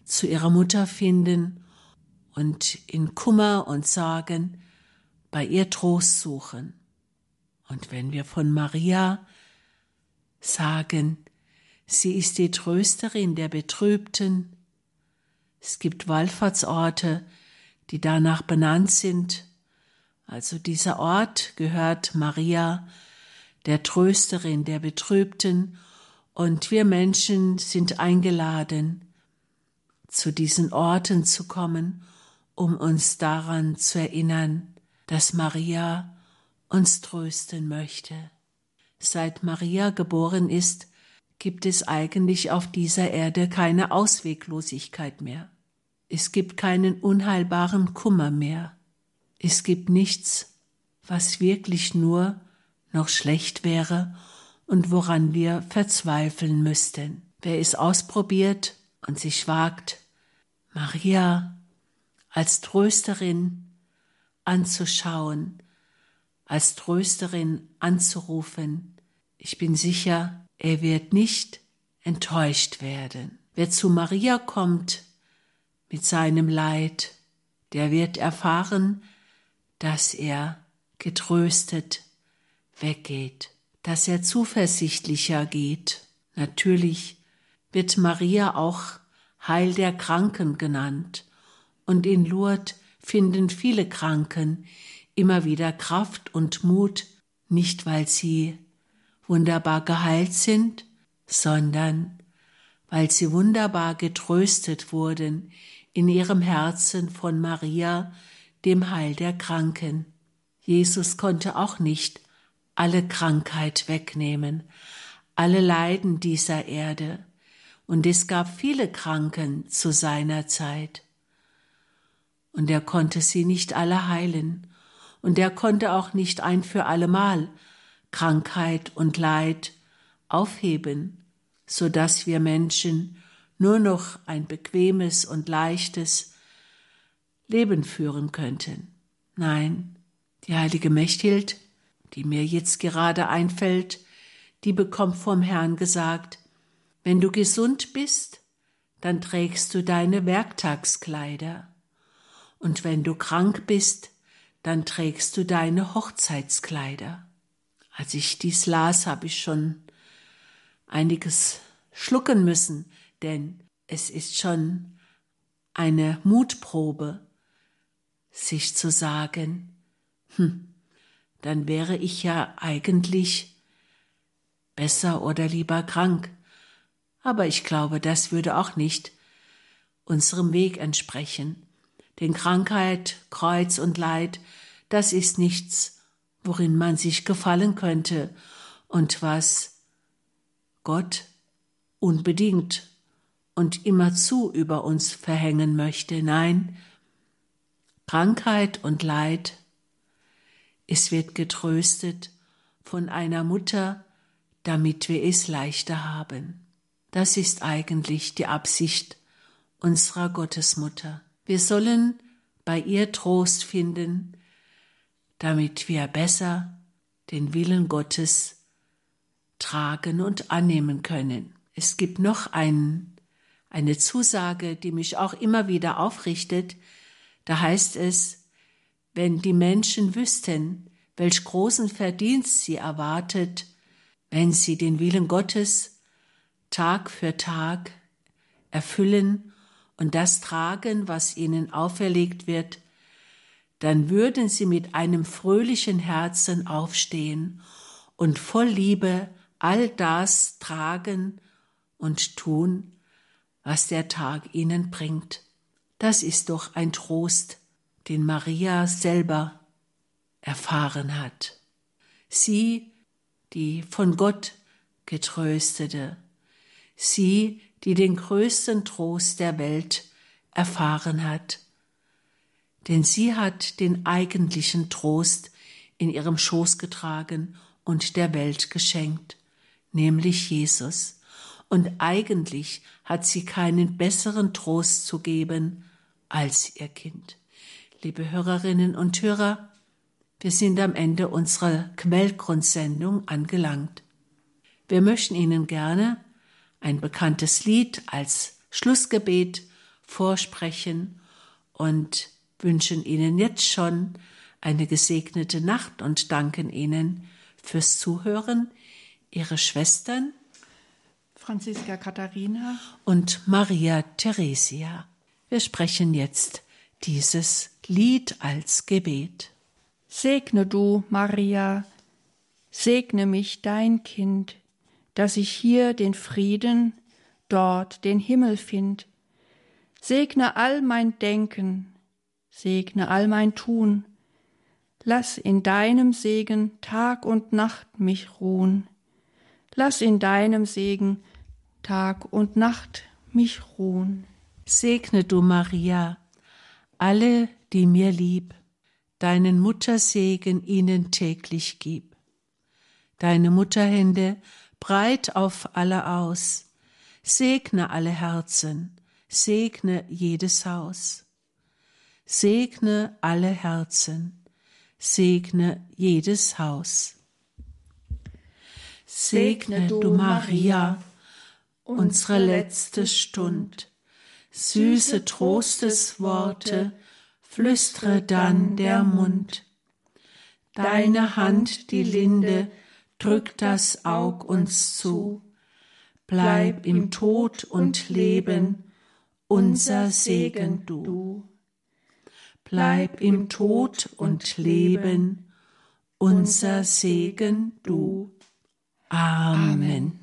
zu 0.06 0.26
ihrer 0.26 0.50
Mutter 0.50 0.88
finden 0.88 1.66
und 2.36 2.80
in 2.88 3.16
Kummer 3.16 3.68
und 3.68 3.86
Sorgen 3.86 4.62
bei 5.30 5.46
ihr 5.46 5.70
Trost 5.70 6.22
suchen. 6.22 6.74
Und 7.68 7.92
wenn 7.92 8.14
wir 8.14 8.24
von 8.24 8.50
Maria 8.50 9.28
sagen, 10.40 11.18
sie 11.92 12.16
ist 12.18 12.38
die 12.38 12.52
Trösterin 12.52 13.36
der 13.36 13.50
Betrübten, 13.50 14.56
es 15.60 15.80
gibt 15.80 16.08
Wallfahrtsorte, 16.08 17.26
die 17.90 18.02
danach 18.02 18.42
benannt 18.42 18.90
sind, 18.92 19.46
also 20.26 20.58
dieser 20.58 21.00
Ort 21.00 21.54
gehört 21.58 22.16
Maria, 22.16 22.88
der 23.66 23.84
Trösterin 23.84 24.64
der 24.64 24.80
Betrübten, 24.80 25.78
und 26.34 26.72
wir 26.72 26.86
Menschen 26.86 27.58
sind 27.58 28.00
eingeladen, 28.00 29.14
zu 30.08 30.32
diesen 30.32 30.72
Orten 30.72 31.26
zu 31.26 31.48
kommen, 31.48 32.04
um 32.56 32.78
uns 32.78 33.18
daran 33.18 33.76
zu 33.76 34.00
erinnern, 34.00 34.74
dass 35.08 35.34
Maria 35.34 36.16
uns 36.70 37.02
trösten 37.02 37.68
möchte. 37.68 38.16
Seit 39.00 39.44
Maria 39.44 39.90
geboren 39.90 40.50
ist, 40.50 40.88
gibt 41.42 41.66
es 41.66 41.88
eigentlich 41.88 42.52
auf 42.52 42.72
dieser 42.72 43.10
Erde 43.10 43.50
keine 43.50 43.90
Ausweglosigkeit 43.90 45.22
mehr. 45.22 45.50
Es 46.08 46.32
gibt 46.32 46.56
keinen 46.56 47.02
unheilbaren 47.02 47.96
Kummer 47.96 48.30
mehr. 48.30 48.78
Es 49.40 49.64
gibt 49.64 49.90
nichts, 49.90 50.60
was 51.02 51.40
wirklich 51.40 51.96
nur 51.96 52.40
noch 52.92 53.08
schlecht 53.08 53.64
wäre 53.64 54.16
und 54.68 54.92
woran 54.92 55.34
wir 55.34 55.64
verzweifeln 55.64 56.62
müssten. 56.62 57.24
Wer 57.42 57.58
es 57.58 57.74
ausprobiert 57.74 58.76
und 59.08 59.18
sich 59.18 59.48
wagt, 59.48 59.98
Maria 60.76 61.58
als 62.30 62.62
Trösterin 62.62 63.66
anzuschauen, 64.46 65.64
als 66.46 66.76
Trösterin 66.76 67.68
anzurufen, 67.80 68.96
ich 69.40 69.58
bin 69.58 69.74
sicher, 69.74 70.41
er 70.64 70.84
wird 70.84 71.12
nicht 71.12 71.60
enttäuscht 72.04 72.84
werden. 72.84 73.40
Wer 73.56 73.72
zu 73.72 73.90
Maria 73.90 74.38
kommt 74.38 75.04
mit 75.90 76.06
seinem 76.06 76.48
Leid, 76.48 77.16
der 77.74 77.90
wird 77.90 78.18
erfahren, 78.18 79.02
dass 79.80 80.14
er 80.14 80.64
getröstet 81.00 82.04
weggeht, 82.80 83.50
dass 83.82 84.08
er 84.08 84.22
zuversichtlicher 84.22 85.48
geht. 85.48 86.02
Natürlich 86.36 87.18
wird 87.72 87.98
Maria 87.98 88.54
auch 88.54 89.00
Heil 89.48 89.74
der 89.74 89.94
Kranken 89.94 90.60
genannt, 90.60 91.26
und 91.88 92.06
in 92.06 92.24
Lourdes 92.24 92.76
finden 93.00 93.50
viele 93.50 93.90
Kranken 93.90 94.66
immer 95.16 95.44
wieder 95.44 95.74
Kraft 95.74 96.36
und 96.36 96.64
Mut, 96.64 97.08
nicht 97.50 97.88
weil 97.88 98.08
sie 98.08 98.60
wunderbar 99.32 99.86
geheilt 99.86 100.34
sind, 100.34 100.86
sondern 101.26 102.20
weil 102.90 103.10
sie 103.10 103.32
wunderbar 103.32 103.96
getröstet 103.96 104.92
wurden 104.92 105.54
in 105.94 106.10
ihrem 106.10 106.42
Herzen 106.42 107.10
von 107.10 107.40
Maria, 107.40 108.12
dem 108.66 108.90
Heil 108.92 109.16
der 109.16 109.32
Kranken. 109.32 110.06
Jesus 110.60 111.16
konnte 111.16 111.56
auch 111.56 111.80
nicht 111.80 112.20
alle 112.76 113.08
Krankheit 113.08 113.88
wegnehmen, 113.88 114.64
alle 115.36 115.62
Leiden 115.62 116.20
dieser 116.20 116.66
Erde, 116.66 117.26
und 117.88 118.06
es 118.06 118.28
gab 118.28 118.54
viele 118.54 118.92
Kranken 118.92 119.70
zu 119.70 119.94
seiner 119.94 120.48
Zeit. 120.48 121.04
Und 122.52 122.70
er 122.70 122.82
konnte 122.82 123.22
sie 123.22 123.46
nicht 123.46 123.74
alle 123.78 124.10
heilen, 124.10 124.68
und 125.22 125.40
er 125.40 125.52
konnte 125.52 125.94
auch 125.94 126.14
nicht 126.14 126.42
ein 126.42 126.64
für 126.64 126.86
allemal 126.86 127.48
Krankheit 128.12 128.92
und 128.96 129.18
Leid 129.18 129.74
aufheben, 130.28 131.26
so 131.66 131.90
dass 131.90 132.28
wir 132.28 132.40
Menschen 132.40 133.22
nur 133.58 133.80
noch 133.80 134.20
ein 134.26 134.48
bequemes 134.48 135.26
und 135.26 135.50
leichtes 135.50 136.34
Leben 137.48 137.84
führen 137.84 138.32
könnten. 138.32 138.94
Nein, 139.36 139.96
die 140.46 140.56
heilige 140.56 140.90
Mechthild, 140.90 141.58
die 142.14 142.24
mir 142.24 142.46
jetzt 142.46 142.80
gerade 142.80 143.28
einfällt, 143.28 144.00
die 144.64 144.74
bekommt 144.74 145.16
vom 145.16 145.42
Herrn 145.42 145.76
gesagt, 145.76 146.40
wenn 147.04 147.22
du 147.22 147.32
gesund 147.32 147.94
bist, 147.94 148.42
dann 149.00 149.22
trägst 149.22 149.74
du 149.74 149.84
deine 149.84 150.26
Werktagskleider, 150.26 151.68
und 152.60 152.84
wenn 152.84 153.04
du 153.04 153.16
krank 153.16 153.66
bist, 153.66 154.12
dann 154.62 154.86
trägst 154.86 155.36
du 155.36 155.44
deine 155.44 155.96
Hochzeitskleider. 155.96 157.26
Als 158.02 158.16
ich 158.16 158.40
dies 158.40 158.66
las, 158.66 159.06
habe 159.06 159.28
ich 159.28 159.44
schon 159.44 159.84
einiges 160.88 161.60
schlucken 161.92 162.44
müssen, 162.44 162.92
denn 163.22 163.60
es 163.86 164.10
ist 164.10 164.40
schon 164.40 164.98
eine 165.76 166.20
Mutprobe, 166.24 167.24
sich 168.32 168.76
zu 168.76 168.90
sagen, 168.90 169.76
hm, 170.30 170.74
dann 171.44 171.68
wäre 171.68 171.96
ich 171.96 172.24
ja 172.24 172.56
eigentlich 172.58 173.56
besser 174.76 175.22
oder 175.22 175.48
lieber 175.48 175.84
krank. 175.84 176.32
Aber 177.22 177.46
ich 177.46 177.64
glaube, 177.64 178.00
das 178.00 178.32
würde 178.32 178.58
auch 178.58 178.76
nicht 178.76 179.12
unserem 180.06 180.54
Weg 180.54 180.80
entsprechen. 180.80 181.68
Denn 182.20 182.34
Krankheit, 182.34 183.18
Kreuz 183.30 183.78
und 183.78 184.00
Leid, 184.00 184.40
das 184.90 185.14
ist 185.14 185.38
nichts, 185.38 186.01
worin 186.44 186.76
man 186.76 186.98
sich 186.98 187.26
gefallen 187.26 187.76
könnte 187.76 188.34
und 188.88 189.22
was 189.22 189.82
Gott 190.84 191.26
unbedingt 192.00 192.90
und 193.54 193.86
immerzu 193.86 194.52
über 194.52 194.84
uns 194.84 195.12
verhängen 195.12 195.76
möchte. 195.76 196.24
Nein, 196.24 196.78
Krankheit 198.08 198.84
und 198.84 199.04
Leid, 199.04 199.58
es 200.88 201.12
wird 201.12 201.36
getröstet 201.36 202.32
von 202.84 203.08
einer 203.08 203.46
Mutter, 203.46 204.04
damit 204.64 205.08
wir 205.08 205.24
es 205.24 205.48
leichter 205.48 206.04
haben. 206.14 206.66
Das 207.12 207.38
ist 207.38 207.62
eigentlich 207.62 208.36
die 208.36 208.48
Absicht 208.48 209.18
unserer 209.80 210.30
Gottesmutter. 210.30 211.22
Wir 211.46 211.60
sollen 211.60 212.20
bei 212.66 212.80
ihr 212.80 213.12
Trost 213.12 213.64
finden, 213.64 214.38
damit 215.42 215.90
wir 215.90 216.06
besser 216.06 216.78
den 217.32 217.56
Willen 217.56 217.88
Gottes 217.88 218.58
tragen 219.58 220.22
und 220.22 220.52
annehmen 220.52 221.02
können. 221.02 221.56
Es 221.74 221.98
gibt 221.98 222.20
noch 222.20 222.54
ein, 222.54 223.16
eine 223.68 223.98
Zusage, 223.98 224.76
die 224.76 224.92
mich 224.92 225.18
auch 225.18 225.34
immer 225.34 225.68
wieder 225.68 226.00
aufrichtet. 226.00 226.76
Da 227.46 227.60
heißt 227.60 227.96
es, 227.96 228.44
wenn 229.16 229.42
die 229.42 229.54
Menschen 229.54 230.14
wüssten, 230.14 230.92
welch 231.18 231.44
großen 231.44 231.90
Verdienst 231.90 232.64
sie 232.64 232.76
erwartet, 232.76 233.66
wenn 234.30 234.52
sie 234.52 234.78
den 234.78 235.00
Willen 235.00 235.28
Gottes 235.28 236.02
Tag 236.70 237.10
für 237.10 237.36
Tag 237.36 237.92
erfüllen 238.70 239.54
und 239.98 240.14
das 240.14 240.40
tragen, 240.40 241.08
was 241.08 241.36
ihnen 241.36 241.74
auferlegt 241.74 242.46
wird, 242.46 242.78
dann 243.82 244.12
würden 244.12 244.48
sie 244.48 244.68
mit 244.68 244.94
einem 244.94 245.26
fröhlichen 245.26 245.98
Herzen 245.98 246.68
aufstehen 246.68 247.64
und 248.16 248.38
voll 248.38 248.68
Liebe 248.68 249.28
all 249.58 249.90
das 249.90 250.60
tragen 250.60 251.42
und 251.98 252.38
tun, 252.38 253.00
was 253.64 253.88
der 253.88 254.08
Tag 254.08 254.54
ihnen 254.54 254.92
bringt. 254.92 255.42
Das 255.98 256.22
ist 256.22 256.50
doch 256.50 256.76
ein 256.76 256.94
Trost, 256.94 257.58
den 258.08 258.24
Maria 258.24 258.86
selber 258.86 259.60
erfahren 260.42 261.20
hat. 261.20 261.60
Sie, 262.30 262.92
die 263.54 263.82
von 263.82 264.16
Gott 264.16 264.54
getröstete, 265.08 266.18
sie, 266.96 267.62
die 267.84 267.96
den 267.96 268.16
größten 268.16 268.86
Trost 268.86 269.40
der 269.40 269.58
Welt 269.58 270.06
erfahren 270.52 271.28
hat, 271.28 271.62
denn 272.88 273.04
sie 273.04 273.36
hat 273.36 273.80
den 273.80 274.06
eigentlichen 274.06 274.90
Trost 274.90 275.52
in 275.98 276.10
ihrem 276.10 276.38
Schoß 276.38 276.78
getragen 276.78 277.56
und 277.84 278.16
der 278.16 278.34
Welt 278.34 278.70
geschenkt, 278.70 279.38
nämlich 279.92 280.50
Jesus. 280.50 281.20
Und 281.70 281.92
eigentlich 282.00 282.82
hat 283.04 283.26
sie 283.26 283.46
keinen 283.46 283.98
besseren 283.98 284.54
Trost 284.54 285.06
zu 285.06 285.20
geben 285.20 285.86
als 286.28 286.76
ihr 286.76 286.88
Kind. 286.88 287.38
Liebe 288.02 288.32
Hörerinnen 288.32 288.96
und 288.96 289.22
Hörer, 289.22 289.70
wir 290.40 290.52
sind 290.52 290.80
am 290.80 290.96
Ende 290.96 291.28
unserer 291.28 291.92
Quellgrundsendung 291.98 293.28
angelangt. 293.28 294.02
Wir 294.88 295.02
möchten 295.02 295.36
Ihnen 295.36 295.68
gerne 295.68 296.18
ein 296.80 297.00
bekanntes 297.00 297.66
Lied 297.66 298.02
als 298.08 298.58
Schlussgebet 298.72 299.62
vorsprechen 300.02 301.20
und 301.74 302.30
wünschen 302.64 303.04
Ihnen 303.04 303.38
jetzt 303.38 303.66
schon 303.66 304.14
eine 304.62 304.88
gesegnete 304.88 305.62
Nacht 305.62 306.02
und 306.02 306.32
danken 306.32 306.70
Ihnen 306.70 307.28
fürs 307.62 307.98
Zuhören. 307.98 308.72
Ihre 309.32 309.58
Schwestern 309.58 310.34
Franziska 311.36 311.98
Katharina 311.98 312.80
und 313.04 313.42
Maria 313.48 314.04
Theresia. 314.04 315.08
Wir 315.50 315.60
sprechen 315.60 316.14
jetzt 316.14 316.62
dieses 317.04 317.72
Lied 317.88 318.36
als 318.40 318.86
Gebet. 318.86 319.52
Segne 320.08 320.68
du, 320.68 321.04
Maria, 321.10 321.84
segne 322.70 323.26
mich 323.26 323.62
dein 323.64 324.04
Kind, 324.04 324.56
dass 325.16 325.36
ich 325.36 325.52
hier 325.52 325.94
den 325.94 326.14
Frieden, 326.14 326.94
dort 327.50 328.04
den 328.06 328.20
Himmel 328.20 328.56
find. 328.56 329.08
Segne 330.00 330.56
all 330.56 330.82
mein 330.82 331.18
Denken, 331.20 331.91
segne 332.52 333.08
all 333.08 333.28
mein 333.28 333.56
Tun, 333.56 334.06
lass 335.04 335.38
in 335.38 335.64
deinem 335.64 336.14
Segen 336.14 336.80
Tag 336.82 337.26
und 337.26 337.54
Nacht 337.54 338.00
mich 338.00 338.40
ruhen, 338.40 338.88
lass 339.74 340.02
in 340.02 340.20
deinem 340.20 340.66
Segen 340.66 341.24
Tag 341.82 342.32
und 342.32 342.56
Nacht 342.56 343.04
mich 343.32 343.62
ruhen. 343.78 344.28
Segne 344.68 345.24
du, 345.24 345.42
Maria, 345.42 346.18
alle, 346.98 347.50
die 347.74 347.88
mir 347.88 348.12
lieb, 348.12 348.54
deinen 349.18 349.60
Muttersegen 349.60 350.64
ihnen 350.66 351.12
täglich 351.12 351.80
gib. 351.80 352.16
Deine 353.18 353.50
Mutterhände 353.50 354.38
breit 354.80 355.36
auf 355.36 355.76
alle 355.76 356.08
aus, 356.08 356.72
segne 357.24 357.90
alle 357.90 358.10
Herzen, 358.10 358.98
segne 359.28 360.06
jedes 360.10 360.66
Haus. 360.66 361.26
Segne 362.34 363.18
alle 363.20 363.50
Herzen, 363.50 364.42
segne 364.98 365.86
jedes 365.98 366.58
Haus. 366.58 367.16
Segne 369.06 369.88
du, 369.88 370.14
Maria, 370.14 371.04
unsere 371.84 372.40
letzte 372.40 373.06
Stund, 373.06 373.92
süße 374.50 375.26
Trostesworte, 375.26 376.94
flüstre 377.42 378.22
dann 378.22 378.78
der 378.78 379.04
Mund. 379.04 379.66
Deine 380.74 381.36
Hand, 381.36 381.92
die 381.92 382.04
Linde, 382.04 382.72
drückt 383.20 383.62
das 383.62 384.06
Aug 384.06 384.46
uns 384.46 384.96
zu. 384.96 385.42
Bleib 386.28 386.86
im 386.86 387.12
Tod 387.12 387.66
und 387.66 388.08
Leben, 388.08 388.86
unser 389.50 390.12
Segen 390.12 390.86
du. 390.86 391.51
Bleib 392.72 393.20
im 393.20 393.50
Tod 393.50 394.10
und 394.16 394.56
Leben, 394.58 395.52
unser 396.18 396.86
Segen 396.86 397.74
du. 397.84 398.32
Amen. 399.10 400.21